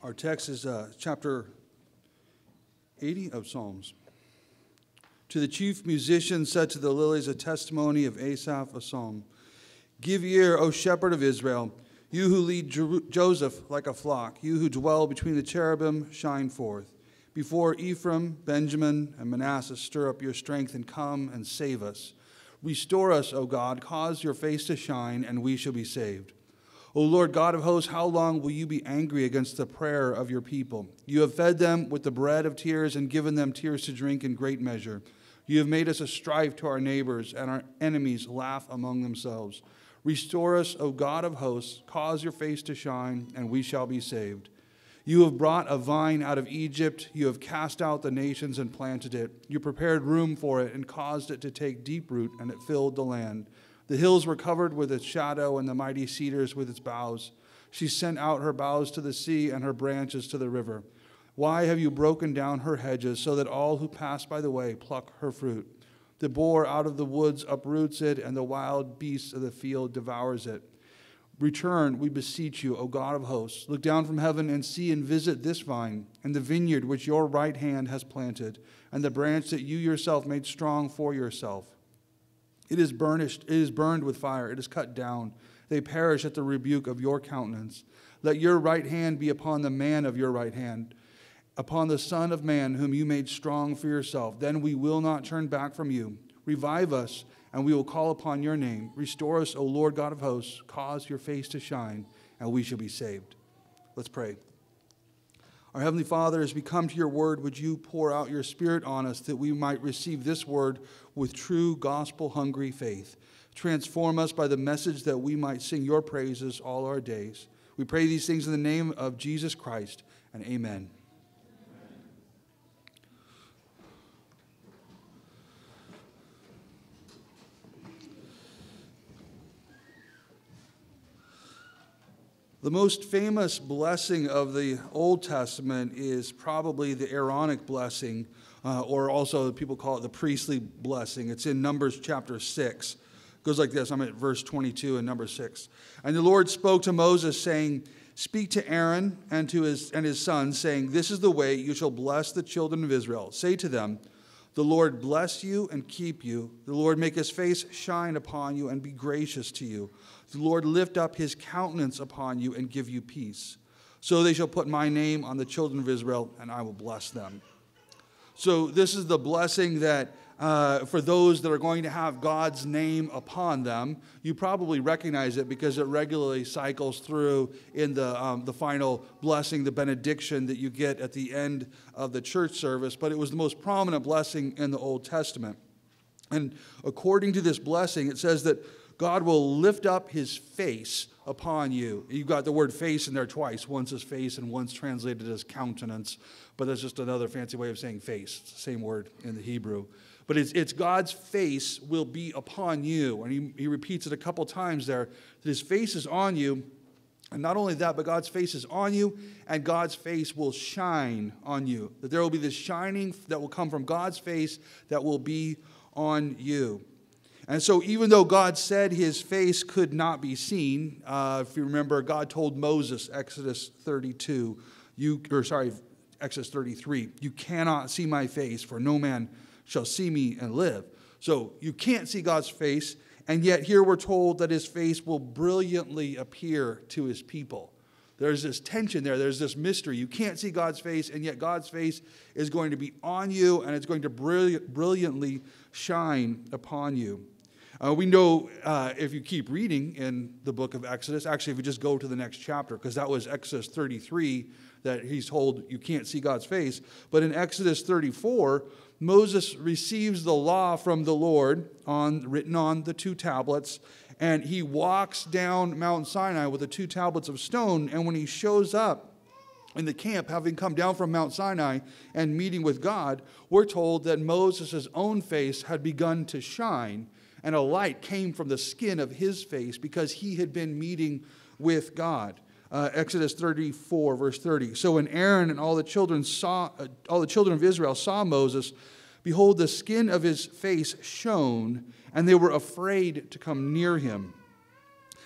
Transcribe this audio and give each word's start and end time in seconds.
Our 0.00 0.14
text 0.14 0.48
is 0.48 0.64
uh, 0.64 0.90
chapter 0.96 1.46
80 3.02 3.32
of 3.32 3.48
Psalms. 3.48 3.94
To 5.30 5.40
the 5.40 5.48
chief 5.48 5.84
musician 5.84 6.46
said 6.46 6.70
to 6.70 6.78
the 6.78 6.90
lilies 6.92 7.26
a 7.26 7.34
testimony 7.34 8.04
of 8.04 8.16
Asaph, 8.16 8.74
a 8.76 8.80
psalm. 8.80 9.24
Give 10.00 10.24
ear, 10.24 10.56
O 10.56 10.70
shepherd 10.70 11.12
of 11.12 11.24
Israel, 11.24 11.72
you 12.12 12.28
who 12.28 12.36
lead 12.36 12.70
Joseph 13.10 13.68
like 13.68 13.88
a 13.88 13.92
flock, 13.92 14.38
you 14.40 14.60
who 14.60 14.68
dwell 14.68 15.08
between 15.08 15.34
the 15.34 15.42
cherubim, 15.42 16.12
shine 16.12 16.48
forth. 16.48 16.92
Before 17.34 17.74
Ephraim, 17.74 18.38
Benjamin, 18.44 19.14
and 19.18 19.28
Manasseh, 19.28 19.76
stir 19.76 20.08
up 20.08 20.22
your 20.22 20.32
strength 20.32 20.74
and 20.74 20.86
come 20.86 21.28
and 21.34 21.44
save 21.44 21.82
us. 21.82 22.14
Restore 22.62 23.10
us, 23.10 23.32
O 23.32 23.46
God, 23.46 23.80
cause 23.80 24.22
your 24.22 24.34
face 24.34 24.64
to 24.68 24.76
shine, 24.76 25.24
and 25.24 25.42
we 25.42 25.56
shall 25.56 25.72
be 25.72 25.84
saved. 25.84 26.32
O 26.94 27.02
Lord 27.02 27.32
God 27.32 27.54
of 27.54 27.62
hosts, 27.62 27.90
how 27.90 28.06
long 28.06 28.40
will 28.40 28.50
you 28.50 28.66
be 28.66 28.84
angry 28.86 29.24
against 29.24 29.56
the 29.56 29.66
prayer 29.66 30.10
of 30.10 30.30
your 30.30 30.40
people? 30.40 30.88
You 31.04 31.20
have 31.20 31.34
fed 31.34 31.58
them 31.58 31.88
with 31.90 32.02
the 32.02 32.10
bread 32.10 32.46
of 32.46 32.56
tears 32.56 32.96
and 32.96 33.10
given 33.10 33.34
them 33.34 33.52
tears 33.52 33.84
to 33.84 33.92
drink 33.92 34.24
in 34.24 34.34
great 34.34 34.60
measure. 34.60 35.02
You 35.46 35.58
have 35.58 35.68
made 35.68 35.88
us 35.88 36.00
a 36.00 36.06
strife 36.06 36.56
to 36.56 36.66
our 36.66 36.80
neighbors, 36.80 37.32
and 37.34 37.50
our 37.50 37.62
enemies 37.80 38.26
laugh 38.26 38.66
among 38.70 39.02
themselves. 39.02 39.62
Restore 40.04 40.56
us, 40.56 40.76
O 40.80 40.90
God 40.90 41.24
of 41.24 41.34
hosts, 41.34 41.82
cause 41.86 42.22
your 42.22 42.32
face 42.32 42.62
to 42.62 42.74
shine, 42.74 43.32
and 43.34 43.50
we 43.50 43.62
shall 43.62 43.86
be 43.86 44.00
saved. 44.00 44.48
You 45.04 45.24
have 45.24 45.38
brought 45.38 45.66
a 45.68 45.78
vine 45.78 46.22
out 46.22 46.36
of 46.36 46.48
Egypt. 46.48 47.08
You 47.14 47.26
have 47.26 47.40
cast 47.40 47.80
out 47.80 48.02
the 48.02 48.10
nations 48.10 48.58
and 48.58 48.72
planted 48.72 49.14
it. 49.14 49.30
You 49.48 49.58
prepared 49.58 50.04
room 50.04 50.36
for 50.36 50.60
it 50.60 50.74
and 50.74 50.86
caused 50.86 51.30
it 51.30 51.40
to 51.40 51.50
take 51.50 51.84
deep 51.84 52.10
root, 52.10 52.30
and 52.40 52.50
it 52.50 52.62
filled 52.62 52.96
the 52.96 53.04
land. 53.04 53.48
The 53.88 53.96
hills 53.96 54.26
were 54.26 54.36
covered 54.36 54.74
with 54.74 54.92
its 54.92 55.04
shadow, 55.04 55.58
and 55.58 55.68
the 55.68 55.74
mighty 55.74 56.06
cedars 56.06 56.54
with 56.54 56.70
its 56.70 56.80
boughs. 56.80 57.32
She 57.70 57.88
sent 57.88 58.18
out 58.18 58.40
her 58.40 58.52
boughs 58.52 58.90
to 58.92 59.00
the 59.00 59.12
sea 59.12 59.50
and 59.50 59.64
her 59.64 59.72
branches 59.72 60.28
to 60.28 60.38
the 60.38 60.48
river. 60.48 60.84
Why 61.34 61.64
have 61.64 61.78
you 61.78 61.90
broken 61.90 62.32
down 62.34 62.60
her 62.60 62.76
hedges 62.76 63.20
so 63.20 63.36
that 63.36 63.46
all 63.46 63.78
who 63.78 63.88
pass 63.88 64.26
by 64.26 64.40
the 64.40 64.50
way 64.50 64.74
pluck 64.74 65.18
her 65.20 65.32
fruit? 65.32 65.66
The 66.18 66.28
boar 66.28 66.66
out 66.66 66.86
of 66.86 66.96
the 66.96 67.04
woods 67.04 67.44
uproots 67.48 68.02
it, 68.02 68.18
and 68.18 68.36
the 68.36 68.42
wild 68.42 68.98
beast 68.98 69.32
of 69.32 69.40
the 69.40 69.50
field 69.50 69.92
devours 69.92 70.46
it. 70.46 70.62
Return, 71.38 72.00
we 72.00 72.08
beseech 72.08 72.64
you, 72.64 72.76
O 72.76 72.88
God 72.88 73.14
of 73.14 73.22
hosts. 73.24 73.68
Look 73.68 73.80
down 73.80 74.04
from 74.04 74.18
heaven 74.18 74.50
and 74.50 74.64
see 74.64 74.90
and 74.90 75.04
visit 75.04 75.44
this 75.44 75.60
vine, 75.60 76.08
and 76.24 76.34
the 76.34 76.40
vineyard 76.40 76.84
which 76.84 77.06
your 77.06 77.26
right 77.26 77.56
hand 77.56 77.86
has 77.88 78.02
planted, 78.02 78.58
and 78.90 79.04
the 79.04 79.10
branch 79.10 79.50
that 79.50 79.62
you 79.62 79.78
yourself 79.78 80.26
made 80.26 80.44
strong 80.44 80.88
for 80.88 81.14
yourself. 81.14 81.77
It 82.68 82.78
is 82.78 82.92
burnished, 82.92 83.44
it 83.44 83.54
is 83.54 83.70
burned 83.70 84.04
with 84.04 84.16
fire, 84.16 84.50
it 84.50 84.58
is 84.58 84.68
cut 84.68 84.94
down. 84.94 85.32
They 85.68 85.80
perish 85.80 86.24
at 86.24 86.34
the 86.34 86.42
rebuke 86.42 86.86
of 86.86 87.00
your 87.00 87.20
countenance. 87.20 87.84
Let 88.22 88.40
your 88.40 88.58
right 88.58 88.86
hand 88.86 89.18
be 89.18 89.28
upon 89.28 89.62
the 89.62 89.70
man 89.70 90.04
of 90.04 90.16
your 90.16 90.32
right 90.32 90.54
hand, 90.54 90.94
upon 91.56 91.88
the 91.88 91.98
Son 91.98 92.32
of 92.32 92.44
Man, 92.44 92.74
whom 92.74 92.94
you 92.94 93.04
made 93.04 93.28
strong 93.28 93.74
for 93.74 93.86
yourself. 93.86 94.40
Then 94.40 94.60
we 94.60 94.74
will 94.74 95.00
not 95.00 95.24
turn 95.24 95.46
back 95.46 95.74
from 95.74 95.90
you. 95.90 96.18
Revive 96.44 96.92
us, 96.92 97.24
and 97.52 97.64
we 97.64 97.74
will 97.74 97.84
call 97.84 98.10
upon 98.10 98.42
your 98.42 98.56
name. 98.56 98.90
Restore 98.94 99.40
us, 99.40 99.54
O 99.54 99.62
Lord 99.62 99.94
God 99.94 100.12
of 100.12 100.20
hosts. 100.20 100.62
Cause 100.66 101.08
your 101.08 101.18
face 101.18 101.48
to 101.48 101.60
shine, 101.60 102.06
and 102.40 102.50
we 102.50 102.62
shall 102.62 102.78
be 102.78 102.88
saved. 102.88 103.34
Let's 103.96 104.08
pray. 104.08 104.36
Our 105.74 105.82
Heavenly 105.82 106.04
Father, 106.04 106.40
as 106.40 106.54
we 106.54 106.62
come 106.62 106.88
to 106.88 106.96
your 106.96 107.08
word, 107.08 107.42
would 107.42 107.58
you 107.58 107.76
pour 107.76 108.12
out 108.12 108.30
your 108.30 108.42
Spirit 108.42 108.84
on 108.84 109.04
us 109.04 109.20
that 109.20 109.36
we 109.36 109.52
might 109.52 109.82
receive 109.82 110.24
this 110.24 110.46
word 110.46 110.78
with 111.18 111.34
true 111.34 111.76
gospel 111.76 112.30
hungry 112.30 112.70
faith? 112.70 113.16
Transform 113.54 114.18
us 114.18 114.32
by 114.32 114.46
the 114.46 114.56
message 114.56 115.02
that 115.02 115.18
we 115.18 115.36
might 115.36 115.60
sing 115.60 115.82
your 115.82 116.00
praises 116.00 116.60
all 116.60 116.86
our 116.86 117.00
days. 117.00 117.48
We 117.76 117.84
pray 117.84 118.06
these 118.06 118.26
things 118.26 118.46
in 118.46 118.52
the 118.52 118.58
name 118.58 118.94
of 118.96 119.18
Jesus 119.18 119.54
Christ, 119.54 120.04
and 120.32 120.44
amen. 120.46 120.90
The 132.60 132.72
most 132.72 133.04
famous 133.04 133.60
blessing 133.60 134.28
of 134.28 134.52
the 134.52 134.78
Old 134.92 135.22
Testament 135.22 135.92
is 135.94 136.32
probably 136.32 136.92
the 136.92 137.10
Aaronic 137.10 137.64
blessing, 137.66 138.26
uh, 138.64 138.80
or 138.82 139.10
also 139.10 139.52
people 139.52 139.76
call 139.76 139.96
it 139.96 140.02
the 140.02 140.08
priestly 140.08 140.58
blessing. 140.58 141.30
It's 141.30 141.46
in 141.46 141.62
Numbers 141.62 142.00
chapter 142.00 142.40
6. 142.40 142.94
It 142.94 142.98
goes 143.44 143.58
like 143.58 143.70
this 143.70 143.90
I'm 143.90 144.02
at 144.02 144.14
verse 144.14 144.42
22 144.42 144.98
in 144.98 145.04
number 145.04 145.26
6. 145.26 145.68
And 146.04 146.16
the 146.16 146.22
Lord 146.22 146.48
spoke 146.50 146.82
to 146.82 146.92
Moses, 146.92 147.40
saying, 147.40 147.86
Speak 148.14 148.50
to 148.50 148.68
Aaron 148.68 149.16
and 149.30 149.48
to 149.50 149.62
his, 149.62 149.92
and 149.92 150.04
his 150.04 150.20
sons, 150.20 150.58
saying, 150.58 150.90
This 150.90 151.12
is 151.12 151.20
the 151.20 151.30
way 151.30 151.54
you 151.54 151.72
shall 151.72 151.90
bless 151.90 152.32
the 152.32 152.42
children 152.42 152.82
of 152.82 152.90
Israel. 152.90 153.30
Say 153.30 153.54
to 153.54 153.68
them, 153.68 154.00
The 154.54 154.64
Lord 154.64 155.00
bless 155.00 155.44
you 155.44 155.68
and 155.70 155.86
keep 155.86 156.24
you. 156.24 156.50
The 156.66 156.74
Lord 156.74 156.98
make 156.98 157.14
his 157.14 157.30
face 157.30 157.64
shine 157.70 158.16
upon 158.16 158.56
you 158.56 158.70
and 158.70 158.82
be 158.82 158.90
gracious 158.90 159.52
to 159.52 159.64
you. 159.64 159.90
The 160.32 160.38
Lord 160.38 160.64
lift 160.64 160.98
up 160.98 161.14
his 161.14 161.36
countenance 161.36 162.00
upon 162.00 162.40
you 162.40 162.56
and 162.56 162.68
give 162.68 162.88
you 162.88 163.00
peace. 163.00 163.56
So 164.00 164.22
they 164.22 164.32
shall 164.34 164.48
put 164.48 164.66
my 164.66 164.88
name 164.88 165.24
on 165.24 165.36
the 165.36 165.44
children 165.44 165.80
of 165.80 165.88
Israel, 165.88 166.34
and 166.40 166.50
I 166.50 166.62
will 166.62 166.72
bless 166.72 167.10
them. 167.10 167.40
So, 168.38 168.68
this 168.68 168.94
is 168.94 169.08
the 169.08 169.18
blessing 169.18 169.80
that 169.80 170.14
uh, 170.38 170.84
for 170.84 171.00
those 171.00 171.42
that 171.42 171.50
are 171.50 171.58
going 171.58 171.82
to 171.82 171.90
have 171.90 172.20
God's 172.20 172.64
name 172.64 173.10
upon 173.12 173.64
them. 173.64 173.96
You 174.22 174.32
probably 174.32 174.78
recognize 174.78 175.36
it 175.38 175.48
because 175.48 175.76
it 175.76 175.86
regularly 175.86 176.44
cycles 176.44 177.00
through 177.00 177.52
in 177.74 177.94
the, 177.94 178.22
um, 178.22 178.44
the 178.44 178.52
final 178.52 179.04
blessing, 179.20 179.64
the 179.64 179.72
benediction 179.72 180.46
that 180.46 180.56
you 180.56 180.70
get 180.70 181.00
at 181.00 181.12
the 181.12 181.34
end 181.34 181.66
of 181.94 182.12
the 182.12 182.20
church 182.20 182.52
service. 182.52 182.94
But 182.94 183.10
it 183.10 183.18
was 183.18 183.30
the 183.30 183.36
most 183.36 183.60
prominent 183.60 184.04
blessing 184.04 184.54
in 184.56 184.70
the 184.70 184.78
Old 184.78 185.04
Testament. 185.04 185.58
And 186.30 186.56
according 186.84 187.32
to 187.32 187.40
this 187.40 187.58
blessing, 187.58 188.06
it 188.06 188.18
says 188.18 188.44
that 188.44 188.64
God 188.98 189.24
will 189.24 189.56
lift 189.56 189.84
up 189.84 190.10
his 190.10 190.36
face 190.36 191.08
upon 191.28 191.70
you. 191.70 192.06
You've 192.08 192.26
got 192.26 192.44
the 192.44 192.52
word 192.52 192.72
face 192.72 193.06
in 193.06 193.14
there 193.14 193.26
twice. 193.26 193.68
Once 193.68 193.92
as 193.92 194.02
face 194.02 194.38
and 194.38 194.50
once 194.50 194.72
translated 194.72 195.28
as 195.28 195.44
countenance, 195.44 196.16
but 196.56 196.66
that's 196.66 196.80
just 196.80 196.98
another 196.98 197.28
fancy 197.28 197.56
way 197.56 197.70
of 197.70 197.78
saying 197.78 198.00
face. 198.00 198.40
It's 198.42 198.52
the 198.52 198.60
same 198.60 198.80
word 198.80 199.10
in 199.22 199.34
the 199.36 199.42
Hebrew. 199.42 199.86
But 200.26 200.36
it's, 200.36 200.52
it's 200.52 200.72
God's 200.72 201.12
face 201.12 201.80
will 201.80 202.04
be 202.04 202.32
upon 202.34 202.84
you. 202.84 203.22
And 203.22 203.32
he, 203.32 203.52
he 203.56 203.66
repeats 203.66 204.06
it 204.06 204.12
a 204.12 204.16
couple 204.16 204.44
times 204.46 204.86
there 204.86 205.08
that 205.42 205.48
his 205.48 205.60
face 205.60 205.94
is 205.94 206.06
on 206.06 206.36
you. 206.36 206.64
And 207.30 207.42
not 207.42 207.58
only 207.58 207.74
that, 207.74 207.94
but 207.94 208.06
God's 208.06 208.28
face 208.28 208.54
is 208.54 208.64
on 208.66 208.94
you, 208.94 209.18
and 209.46 209.62
God's 209.62 209.94
face 209.94 210.34
will 210.34 210.50
shine 210.50 211.34
on 211.44 211.66
you. 211.66 211.92
That 212.00 212.10
there 212.10 212.22
will 212.22 212.30
be 212.30 212.38
this 212.38 212.54
shining 212.54 213.14
that 213.28 213.38
will 213.38 213.48
come 213.48 213.68
from 213.68 213.84
God's 213.84 214.18
face 214.18 214.58
that 214.88 215.04
will 215.04 215.18
be 215.18 215.58
on 215.94 216.36
you. 216.38 216.82
And 217.50 217.62
so, 217.62 217.82
even 217.82 218.10
though 218.10 218.24
God 218.24 218.58
said 218.58 218.92
his 218.92 219.22
face 219.22 219.62
could 219.62 219.94
not 219.94 220.20
be 220.20 220.34
seen, 220.34 221.02
uh, 221.06 221.44
if 221.48 221.56
you 221.56 221.64
remember, 221.64 222.02
God 222.02 222.28
told 222.28 222.58
Moses, 222.58 223.08
Exodus 223.10 223.70
32, 223.84 224.58
you, 224.96 225.22
or 225.30 225.42
sorry, 225.42 225.72
Exodus 226.20 226.50
33, 226.50 227.08
you 227.20 227.30
cannot 227.30 227.90
see 227.90 228.04
my 228.04 228.26
face, 228.26 228.62
for 228.62 228.78
no 228.78 228.98
man 228.98 229.30
shall 229.64 229.86
see 229.86 230.10
me 230.10 230.36
and 230.38 230.54
live. 230.54 230.84
So, 231.20 231.54
you 231.60 231.72
can't 231.72 232.06
see 232.06 232.20
God's 232.20 232.50
face, 232.50 232.96
and 233.26 233.42
yet 233.42 233.62
here 233.62 233.82
we're 233.82 233.96
told 233.96 234.38
that 234.38 234.50
his 234.50 234.66
face 234.66 235.06
will 235.06 235.18
brilliantly 235.18 236.16
appear 236.16 236.82
to 236.90 237.04
his 237.04 237.22
people. 237.22 237.72
There's 238.18 238.42
this 238.42 238.60
tension 238.60 239.04
there. 239.04 239.16
There's 239.16 239.38
this 239.38 239.56
mystery. 239.56 239.96
You 239.96 240.08
can't 240.08 240.38
see 240.38 240.50
God's 240.50 240.80
face, 240.80 241.08
and 241.08 241.24
yet 241.24 241.38
God's 241.38 241.68
face 241.68 242.02
is 242.34 242.50
going 242.50 242.72
to 242.72 242.76
be 242.76 242.92
on 243.02 243.30
you, 243.30 243.62
and 243.62 243.74
it's 243.74 243.86
going 243.86 244.02
to 244.02 244.10
brilliantly 244.10 245.40
shine 245.72 246.44
upon 246.52 246.96
you. 246.96 247.24
Uh, 247.84 247.94
we 247.94 248.06
know 248.06 248.50
uh, 248.64 248.92
if 248.98 249.12
you 249.12 249.20
keep 249.20 249.48
reading 249.48 249.94
in 249.96 250.34
the 250.44 250.52
book 250.52 250.74
of 250.74 250.84
Exodus, 250.84 251.26
actually, 251.26 251.52
if 251.52 251.56
you 251.56 251.62
just 251.62 251.80
go 251.80 251.96
to 251.96 252.08
the 252.08 252.16
next 252.16 252.38
chapter, 252.38 252.76
because 252.76 252.96
that 252.96 253.08
was 253.08 253.28
Exodus 253.28 253.68
33 253.68 254.46
that 254.82 255.04
he's 255.04 255.28
told 255.28 255.62
you 255.68 255.78
can't 255.78 256.06
see 256.06 256.20
God's 256.20 256.44
face. 256.44 256.80
But 257.10 257.22
in 257.22 257.34
Exodus 257.34 257.82
34, 257.82 258.64
Moses 259.00 259.54
receives 259.56 260.24
the 260.24 260.34
law 260.34 260.76
from 260.76 261.04
the 261.04 261.14
Lord 261.14 261.70
on, 261.86 262.28
written 262.28 262.56
on 262.56 262.82
the 262.82 262.94
two 262.94 263.14
tablets, 263.14 263.78
and 264.18 264.44
he 264.44 264.62
walks 264.62 265.24
down 265.24 265.78
Mount 265.78 266.08
Sinai 266.08 266.46
with 266.46 266.60
the 266.60 266.66
two 266.66 266.88
tablets 266.88 267.28
of 267.28 267.38
stone. 267.38 267.88
And 267.90 268.04
when 268.06 268.16
he 268.16 268.26
shows 268.26 268.74
up, 268.74 269.14
in 269.76 269.84
the 269.84 269.94
camp, 269.94 270.28
having 270.28 270.56
come 270.56 270.74
down 270.74 270.94
from 270.94 271.12
Mount 271.12 271.32
Sinai 271.32 271.78
and 272.14 272.36
meeting 272.36 272.62
with 272.62 272.80
God, 272.80 273.22
we're 273.48 273.64
told 273.64 274.04
that 274.04 274.18
Moses' 274.18 274.88
own 274.94 275.22
face 275.22 275.62
had 275.62 275.82
begun 275.82 276.24
to 276.26 276.40
shine 276.40 277.06
and 277.42 277.54
a 277.54 277.60
light 277.60 278.02
came 278.02 278.32
from 278.32 278.48
the 278.48 278.58
skin 278.58 278.98
of 278.98 279.12
his 279.12 279.44
face 279.44 279.78
because 279.78 280.12
he 280.12 280.36
had 280.36 280.52
been 280.52 280.78
meeting 280.78 281.24
with 281.58 281.94
God. 281.94 282.40
Uh, 282.70 282.90
Exodus 282.92 283.32
34, 283.34 284.16
verse 284.16 284.38
30. 284.38 284.74
So 284.74 284.92
when 284.92 285.08
Aaron 285.08 285.50
and 285.50 285.58
all 285.58 285.74
the 285.74 285.82
children 285.82 286.22
saw, 286.22 286.70
uh, 286.78 286.88
all 287.08 287.20
the 287.20 287.26
children 287.26 287.54
of 287.54 287.64
Israel 287.64 287.94
saw 287.94 288.24
Moses, 288.24 288.72
behold, 289.22 289.58
the 289.58 289.68
skin 289.68 290.10
of 290.10 290.22
his 290.22 290.44
face 290.44 290.94
shone, 291.00 291.92
and 292.14 292.28
they 292.28 292.34
were 292.34 292.50
afraid 292.50 293.30
to 293.30 293.38
come 293.38 293.72
near 293.72 293.98
him. 293.98 294.34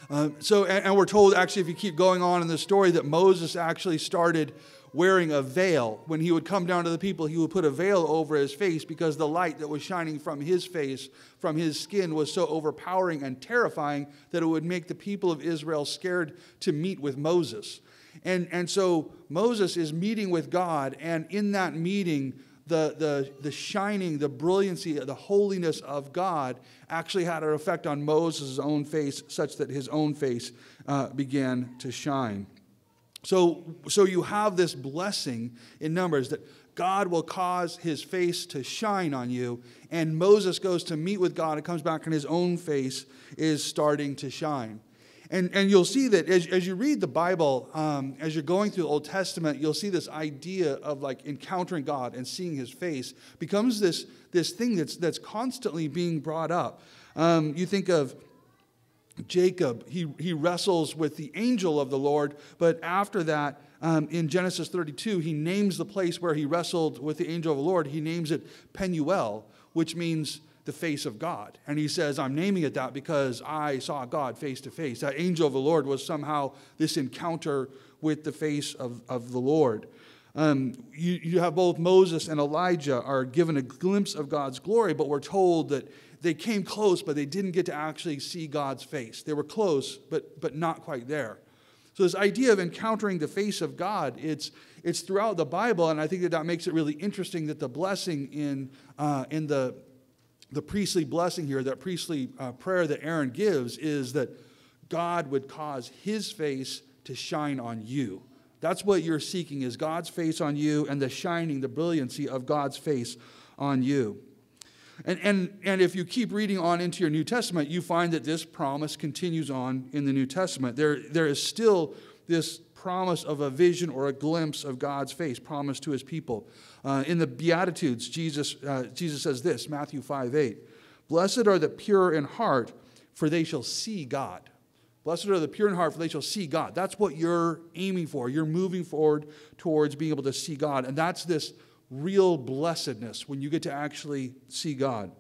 Um, 0.08 0.36
so, 0.40 0.64
and, 0.64 0.84
and 0.84 0.96
we're 0.96 1.06
told 1.06 1.34
actually, 1.34 1.62
if 1.62 1.68
you 1.68 1.74
keep 1.74 1.96
going 1.96 2.22
on 2.22 2.42
in 2.42 2.48
the 2.48 2.58
story, 2.58 2.90
that 2.92 3.04
Moses 3.04 3.56
actually 3.56 3.98
started 3.98 4.52
wearing 4.92 5.32
a 5.32 5.42
veil. 5.42 6.00
When 6.06 6.20
he 6.20 6.32
would 6.32 6.44
come 6.44 6.66
down 6.66 6.84
to 6.84 6.90
the 6.90 6.98
people, 6.98 7.26
he 7.26 7.36
would 7.36 7.50
put 7.50 7.64
a 7.64 7.70
veil 7.70 8.04
over 8.08 8.36
his 8.36 8.52
face 8.52 8.84
because 8.84 9.16
the 9.16 9.28
light 9.28 9.58
that 9.58 9.68
was 9.68 9.82
shining 9.82 10.18
from 10.18 10.40
his 10.40 10.64
face, 10.64 11.08
from 11.38 11.56
his 11.56 11.78
skin, 11.80 12.14
was 12.14 12.32
so 12.32 12.46
overpowering 12.46 13.22
and 13.22 13.40
terrifying 13.40 14.06
that 14.30 14.42
it 14.42 14.46
would 14.46 14.64
make 14.64 14.88
the 14.88 14.94
people 14.94 15.30
of 15.30 15.42
Israel 15.42 15.84
scared 15.84 16.38
to 16.60 16.72
meet 16.72 17.00
with 17.00 17.16
Moses. 17.16 17.80
And, 18.24 18.48
and 18.52 18.68
so 18.68 19.12
Moses 19.28 19.76
is 19.76 19.92
meeting 19.92 20.30
with 20.30 20.50
God, 20.50 20.96
and 21.00 21.26
in 21.30 21.52
that 21.52 21.74
meeting, 21.74 22.34
the, 22.66 22.94
the, 22.96 23.32
the 23.40 23.50
shining, 23.50 24.18
the 24.18 24.28
brilliancy, 24.28 24.92
the 24.92 25.14
holiness 25.14 25.80
of 25.80 26.12
God 26.12 26.60
actually 26.88 27.24
had 27.24 27.42
an 27.42 27.52
effect 27.52 27.86
on 27.86 28.04
Moses' 28.04 28.58
own 28.58 28.84
face, 28.84 29.22
such 29.28 29.56
that 29.56 29.70
his 29.70 29.88
own 29.88 30.14
face 30.14 30.52
uh, 30.86 31.08
began 31.08 31.74
to 31.78 31.90
shine. 31.90 32.46
So, 33.24 33.64
so 33.88 34.04
you 34.04 34.22
have 34.22 34.56
this 34.56 34.74
blessing 34.74 35.56
in 35.80 35.94
Numbers 35.94 36.30
that 36.30 36.40
God 36.74 37.08
will 37.08 37.22
cause 37.22 37.76
his 37.76 38.02
face 38.02 38.46
to 38.46 38.62
shine 38.62 39.14
on 39.14 39.30
you. 39.30 39.62
And 39.90 40.16
Moses 40.16 40.58
goes 40.58 40.82
to 40.84 40.96
meet 40.96 41.18
with 41.18 41.34
God 41.34 41.58
and 41.58 41.64
comes 41.64 41.82
back, 41.82 42.04
and 42.04 42.14
his 42.14 42.24
own 42.26 42.56
face 42.56 43.04
is 43.36 43.62
starting 43.62 44.16
to 44.16 44.30
shine. 44.30 44.80
And, 45.30 45.50
and 45.54 45.70
you'll 45.70 45.86
see 45.86 46.08
that 46.08 46.28
as, 46.28 46.46
as 46.48 46.66
you 46.66 46.74
read 46.74 47.00
the 47.00 47.06
Bible, 47.06 47.70
um, 47.72 48.16
as 48.20 48.34
you're 48.34 48.42
going 48.42 48.70
through 48.70 48.84
the 48.84 48.88
Old 48.90 49.06
Testament, 49.06 49.58
you'll 49.58 49.72
see 49.72 49.88
this 49.88 50.08
idea 50.08 50.74
of 50.74 51.00
like 51.00 51.24
encountering 51.24 51.84
God 51.84 52.14
and 52.14 52.28
seeing 52.28 52.54
his 52.54 52.70
face 52.70 53.14
becomes 53.38 53.80
this, 53.80 54.04
this 54.30 54.50
thing 54.50 54.76
that's, 54.76 54.96
that's 54.96 55.18
constantly 55.18 55.88
being 55.88 56.20
brought 56.20 56.50
up. 56.50 56.82
Um, 57.16 57.54
you 57.56 57.64
think 57.64 57.88
of 57.88 58.14
Jacob, 59.28 59.88
he, 59.88 60.12
he 60.18 60.32
wrestles 60.32 60.96
with 60.96 61.16
the 61.16 61.30
angel 61.34 61.80
of 61.80 61.90
the 61.90 61.98
Lord, 61.98 62.36
but 62.58 62.82
after 62.82 63.22
that, 63.24 63.60
um, 63.82 64.08
in 64.10 64.28
Genesis 64.28 64.68
32, 64.68 65.18
he 65.18 65.32
names 65.32 65.76
the 65.76 65.84
place 65.84 66.20
where 66.20 66.34
he 66.34 66.46
wrestled 66.46 67.02
with 67.02 67.18
the 67.18 67.28
angel 67.28 67.52
of 67.52 67.58
the 67.58 67.64
Lord, 67.64 67.88
he 67.88 68.00
names 68.00 68.30
it 68.30 68.46
Penuel, 68.72 69.44
which 69.72 69.96
means 69.96 70.40
the 70.64 70.72
face 70.72 71.04
of 71.06 71.18
God. 71.18 71.58
And 71.66 71.78
he 71.78 71.88
says, 71.88 72.18
I'm 72.18 72.34
naming 72.34 72.62
it 72.62 72.74
that 72.74 72.92
because 72.92 73.42
I 73.44 73.80
saw 73.80 74.04
God 74.04 74.38
face 74.38 74.60
to 74.62 74.70
face. 74.70 75.00
That 75.00 75.14
angel 75.16 75.46
of 75.46 75.52
the 75.52 75.58
Lord 75.58 75.86
was 75.86 76.04
somehow 76.04 76.52
this 76.78 76.96
encounter 76.96 77.68
with 78.00 78.22
the 78.22 78.32
face 78.32 78.74
of, 78.74 79.02
of 79.08 79.32
the 79.32 79.40
Lord. 79.40 79.88
Um, 80.34 80.72
you, 80.94 81.20
you 81.22 81.40
have 81.40 81.54
both 81.54 81.78
Moses 81.78 82.28
and 82.28 82.40
Elijah 82.40 83.02
are 83.02 83.24
given 83.24 83.56
a 83.56 83.62
glimpse 83.62 84.14
of 84.14 84.28
God's 84.28 84.58
glory, 84.58 84.94
but 84.94 85.08
we're 85.08 85.20
told 85.20 85.68
that 85.70 85.92
they 86.22 86.34
came 86.34 86.62
close, 86.62 87.02
but 87.02 87.16
they 87.16 87.26
didn't 87.26 87.50
get 87.50 87.66
to 87.66 87.74
actually 87.74 88.20
see 88.20 88.46
God's 88.46 88.84
face. 88.84 89.22
They 89.22 89.32
were 89.32 89.44
close, 89.44 89.96
but, 89.96 90.40
but 90.40 90.54
not 90.54 90.82
quite 90.82 91.08
there. 91.08 91.38
So 91.94 92.04
this 92.04 92.14
idea 92.14 92.52
of 92.52 92.60
encountering 92.60 93.18
the 93.18 93.28
face 93.28 93.60
of 93.60 93.76
God, 93.76 94.18
it's, 94.22 94.52
it's 94.82 95.00
throughout 95.00 95.36
the 95.36 95.44
Bible, 95.44 95.90
and 95.90 96.00
I 96.00 96.06
think 96.06 96.22
that 96.22 96.30
that 96.30 96.46
makes 96.46 96.66
it 96.66 96.74
really 96.74 96.94
interesting 96.94 97.48
that 97.48 97.58
the 97.58 97.68
blessing 97.68 98.32
in, 98.32 98.70
uh, 98.98 99.26
in 99.30 99.48
the, 99.48 99.74
the 100.52 100.62
priestly 100.62 101.04
blessing 101.04 101.46
here, 101.46 101.62
that 101.64 101.80
priestly 101.80 102.30
uh, 102.38 102.52
prayer 102.52 102.86
that 102.86 103.02
Aaron 103.02 103.30
gives, 103.30 103.76
is 103.76 104.12
that 104.12 104.30
God 104.88 105.26
would 105.28 105.48
cause 105.48 105.90
his 106.02 106.30
face 106.30 106.82
to 107.04 107.16
shine 107.16 107.58
on 107.58 107.82
you. 107.84 108.22
That's 108.60 108.84
what 108.84 109.02
you're 109.02 109.20
seeking 109.20 109.62
is 109.62 109.76
God's 109.76 110.08
face 110.08 110.40
on 110.40 110.54
you 110.56 110.86
and 110.86 111.02
the 111.02 111.08
shining, 111.08 111.60
the 111.60 111.68
brilliancy 111.68 112.28
of 112.28 112.46
God's 112.46 112.76
face 112.76 113.16
on 113.58 113.82
you. 113.82 114.22
And, 115.04 115.18
and, 115.22 115.58
and 115.64 115.80
if 115.80 115.94
you 115.94 116.04
keep 116.04 116.32
reading 116.32 116.58
on 116.58 116.80
into 116.80 117.00
your 117.00 117.10
New 117.10 117.24
Testament, 117.24 117.68
you 117.68 117.82
find 117.82 118.12
that 118.12 118.24
this 118.24 118.44
promise 118.44 118.96
continues 118.96 119.50
on 119.50 119.88
in 119.92 120.04
the 120.04 120.12
New 120.12 120.26
Testament. 120.26 120.76
There, 120.76 120.98
there 121.00 121.26
is 121.26 121.42
still 121.42 121.94
this 122.28 122.58
promise 122.82 123.22
of 123.22 123.40
a 123.40 123.50
vision 123.50 123.90
or 123.90 124.08
a 124.08 124.12
glimpse 124.12 124.64
of 124.64 124.78
God's 124.78 125.12
face 125.12 125.38
promised 125.38 125.84
to 125.84 125.92
his 125.92 126.02
people. 126.02 126.48
Uh, 126.84 127.04
in 127.06 127.18
the 127.18 127.26
Beatitudes, 127.26 128.08
Jesus, 128.08 128.56
uh, 128.64 128.84
Jesus 128.92 129.22
says 129.22 129.42
this 129.42 129.68
Matthew 129.68 130.02
5 130.02 130.34
8 130.34 130.58
Blessed 131.08 131.46
are 131.46 131.58
the 131.58 131.68
pure 131.68 132.12
in 132.12 132.24
heart, 132.24 132.72
for 133.14 133.28
they 133.28 133.44
shall 133.44 133.62
see 133.62 134.04
God. 134.04 134.50
Blessed 135.04 135.26
are 135.26 135.40
the 135.40 135.48
pure 135.48 135.68
in 135.68 135.74
heart, 135.74 135.92
for 135.92 135.98
they 135.98 136.08
shall 136.08 136.22
see 136.22 136.46
God. 136.46 136.74
That's 136.74 136.98
what 136.98 137.16
you're 137.16 137.60
aiming 137.74 138.06
for. 138.06 138.28
You're 138.28 138.46
moving 138.46 138.84
forward 138.84 139.26
towards 139.58 139.94
being 139.94 140.12
able 140.12 140.22
to 140.24 140.32
see 140.32 140.54
God. 140.54 140.84
And 140.84 140.96
that's 140.96 141.24
this 141.24 141.52
real 141.92 142.38
blessedness 142.38 143.28
when 143.28 143.42
you 143.42 143.50
get 143.50 143.62
to 143.62 143.72
actually 143.72 144.34
see 144.48 144.74
God. 144.74 145.12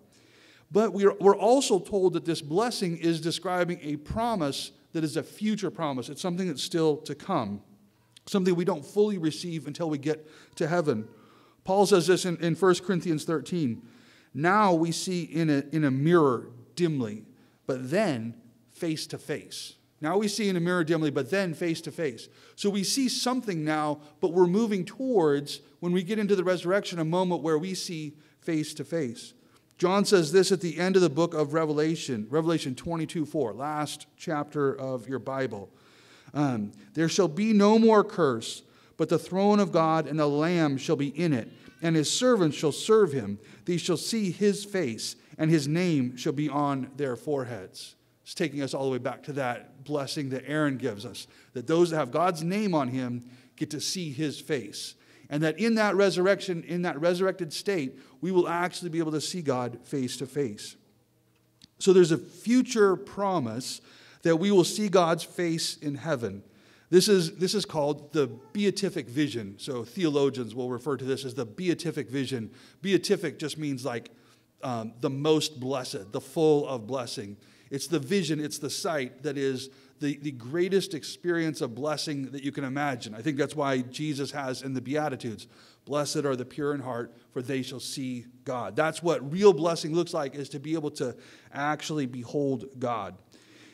But 0.70 0.94
we're, 0.94 1.14
we're 1.20 1.36
also 1.36 1.78
told 1.78 2.14
that 2.14 2.24
this 2.24 2.40
blessing 2.40 2.96
is 2.96 3.20
describing 3.20 3.78
a 3.82 3.96
promise 3.96 4.72
that 4.92 5.04
is 5.04 5.18
a 5.18 5.22
future 5.22 5.70
promise. 5.70 6.08
It's 6.08 6.22
something 6.22 6.48
that's 6.48 6.62
still 6.62 6.96
to 6.98 7.14
come, 7.14 7.60
something 8.26 8.54
we 8.54 8.64
don't 8.64 8.84
fully 8.84 9.18
receive 9.18 9.66
until 9.66 9.90
we 9.90 9.98
get 9.98 10.26
to 10.56 10.66
heaven. 10.66 11.06
Paul 11.64 11.86
says 11.86 12.06
this 12.06 12.24
in, 12.24 12.38
in 12.38 12.54
1 12.54 12.74
Corinthians 12.76 13.24
13 13.24 13.82
Now 14.32 14.72
we 14.72 14.92
see 14.92 15.24
in 15.24 15.50
a, 15.50 15.64
in 15.72 15.84
a 15.84 15.90
mirror 15.90 16.48
dimly, 16.74 17.24
but 17.66 17.90
then 17.90 18.34
face 18.70 19.06
to 19.08 19.18
face. 19.18 19.74
Now 20.02 20.18
we 20.18 20.26
see 20.26 20.48
in 20.48 20.56
a 20.56 20.60
mirror 20.60 20.82
dimly, 20.82 21.12
but 21.12 21.30
then 21.30 21.54
face 21.54 21.80
to 21.82 21.92
face. 21.92 22.28
So 22.56 22.68
we 22.68 22.82
see 22.82 23.08
something 23.08 23.64
now, 23.64 24.00
but 24.20 24.32
we're 24.32 24.48
moving 24.48 24.84
towards, 24.84 25.60
when 25.78 25.92
we 25.92 26.02
get 26.02 26.18
into 26.18 26.34
the 26.34 26.42
resurrection, 26.42 26.98
a 26.98 27.04
moment 27.04 27.42
where 27.42 27.56
we 27.56 27.74
see 27.74 28.14
face 28.40 28.74
to 28.74 28.84
face. 28.84 29.32
John 29.78 30.04
says 30.04 30.32
this 30.32 30.50
at 30.50 30.60
the 30.60 30.78
end 30.80 30.96
of 30.96 31.02
the 31.02 31.08
book 31.08 31.34
of 31.34 31.54
Revelation, 31.54 32.26
Revelation 32.30 32.74
22 32.74 33.24
4, 33.24 33.52
last 33.52 34.06
chapter 34.16 34.74
of 34.74 35.08
your 35.08 35.20
Bible. 35.20 35.70
Um, 36.34 36.72
there 36.94 37.08
shall 37.08 37.28
be 37.28 37.52
no 37.52 37.78
more 37.78 38.02
curse, 38.02 38.64
but 38.96 39.08
the 39.08 39.20
throne 39.20 39.60
of 39.60 39.70
God 39.70 40.08
and 40.08 40.18
the 40.18 40.26
Lamb 40.26 40.78
shall 40.78 40.96
be 40.96 41.08
in 41.08 41.32
it, 41.32 41.48
and 41.80 41.94
his 41.94 42.10
servants 42.10 42.56
shall 42.56 42.72
serve 42.72 43.12
him. 43.12 43.38
These 43.66 43.82
shall 43.82 43.96
see 43.96 44.32
his 44.32 44.64
face, 44.64 45.14
and 45.38 45.48
his 45.48 45.68
name 45.68 46.16
shall 46.16 46.32
be 46.32 46.48
on 46.48 46.90
their 46.96 47.14
foreheads. 47.14 47.94
It's 48.22 48.34
taking 48.34 48.62
us 48.62 48.72
all 48.74 48.84
the 48.84 48.90
way 48.90 48.98
back 48.98 49.22
to 49.24 49.32
that 49.34 49.84
blessing 49.84 50.30
that 50.30 50.44
Aaron 50.46 50.76
gives 50.76 51.04
us 51.04 51.26
that 51.54 51.66
those 51.66 51.90
that 51.90 51.96
have 51.96 52.12
God's 52.12 52.42
name 52.42 52.74
on 52.74 52.88
him 52.88 53.24
get 53.56 53.70
to 53.70 53.80
see 53.80 54.10
his 54.12 54.40
face. 54.40 54.94
And 55.28 55.42
that 55.42 55.58
in 55.58 55.76
that 55.76 55.96
resurrection, 55.96 56.62
in 56.64 56.82
that 56.82 57.00
resurrected 57.00 57.52
state, 57.52 57.98
we 58.20 58.30
will 58.30 58.48
actually 58.48 58.90
be 58.90 58.98
able 58.98 59.12
to 59.12 59.20
see 59.20 59.42
God 59.42 59.78
face 59.82 60.16
to 60.18 60.26
face. 60.26 60.76
So 61.78 61.92
there's 61.92 62.12
a 62.12 62.18
future 62.18 62.96
promise 62.96 63.80
that 64.22 64.36
we 64.36 64.50
will 64.50 64.64
see 64.64 64.88
God's 64.88 65.24
face 65.24 65.76
in 65.78 65.96
heaven. 65.96 66.42
This 66.90 67.08
is, 67.08 67.36
this 67.36 67.54
is 67.54 67.64
called 67.64 68.12
the 68.12 68.26
beatific 68.52 69.08
vision. 69.08 69.54
So 69.58 69.82
theologians 69.82 70.54
will 70.54 70.70
refer 70.70 70.96
to 70.98 71.04
this 71.04 71.24
as 71.24 71.34
the 71.34 71.46
beatific 71.46 72.10
vision. 72.10 72.50
Beatific 72.82 73.38
just 73.38 73.56
means 73.56 73.84
like 73.84 74.10
um, 74.62 74.92
the 75.00 75.10
most 75.10 75.58
blessed, 75.58 76.12
the 76.12 76.20
full 76.20 76.68
of 76.68 76.86
blessing. 76.86 77.36
It's 77.72 77.88
the 77.88 77.98
vision, 77.98 78.38
it's 78.38 78.58
the 78.58 78.70
sight 78.70 79.22
that 79.22 79.38
is 79.38 79.70
the, 79.98 80.18
the 80.18 80.30
greatest 80.30 80.92
experience 80.92 81.62
of 81.62 81.74
blessing 81.74 82.30
that 82.32 82.44
you 82.44 82.52
can 82.52 82.64
imagine. 82.64 83.14
I 83.14 83.22
think 83.22 83.38
that's 83.38 83.56
why 83.56 83.78
Jesus 83.78 84.30
has 84.32 84.62
in 84.62 84.74
the 84.74 84.80
Beatitudes 84.80 85.48
Blessed 85.84 86.18
are 86.18 86.36
the 86.36 86.44
pure 86.44 86.74
in 86.74 86.80
heart, 86.80 87.12
for 87.32 87.42
they 87.42 87.62
shall 87.62 87.80
see 87.80 88.26
God. 88.44 88.76
That's 88.76 89.02
what 89.02 89.32
real 89.32 89.52
blessing 89.52 89.94
looks 89.94 90.14
like, 90.14 90.36
is 90.36 90.48
to 90.50 90.60
be 90.60 90.74
able 90.74 90.92
to 90.92 91.16
actually 91.52 92.06
behold 92.06 92.66
God. 92.78 93.16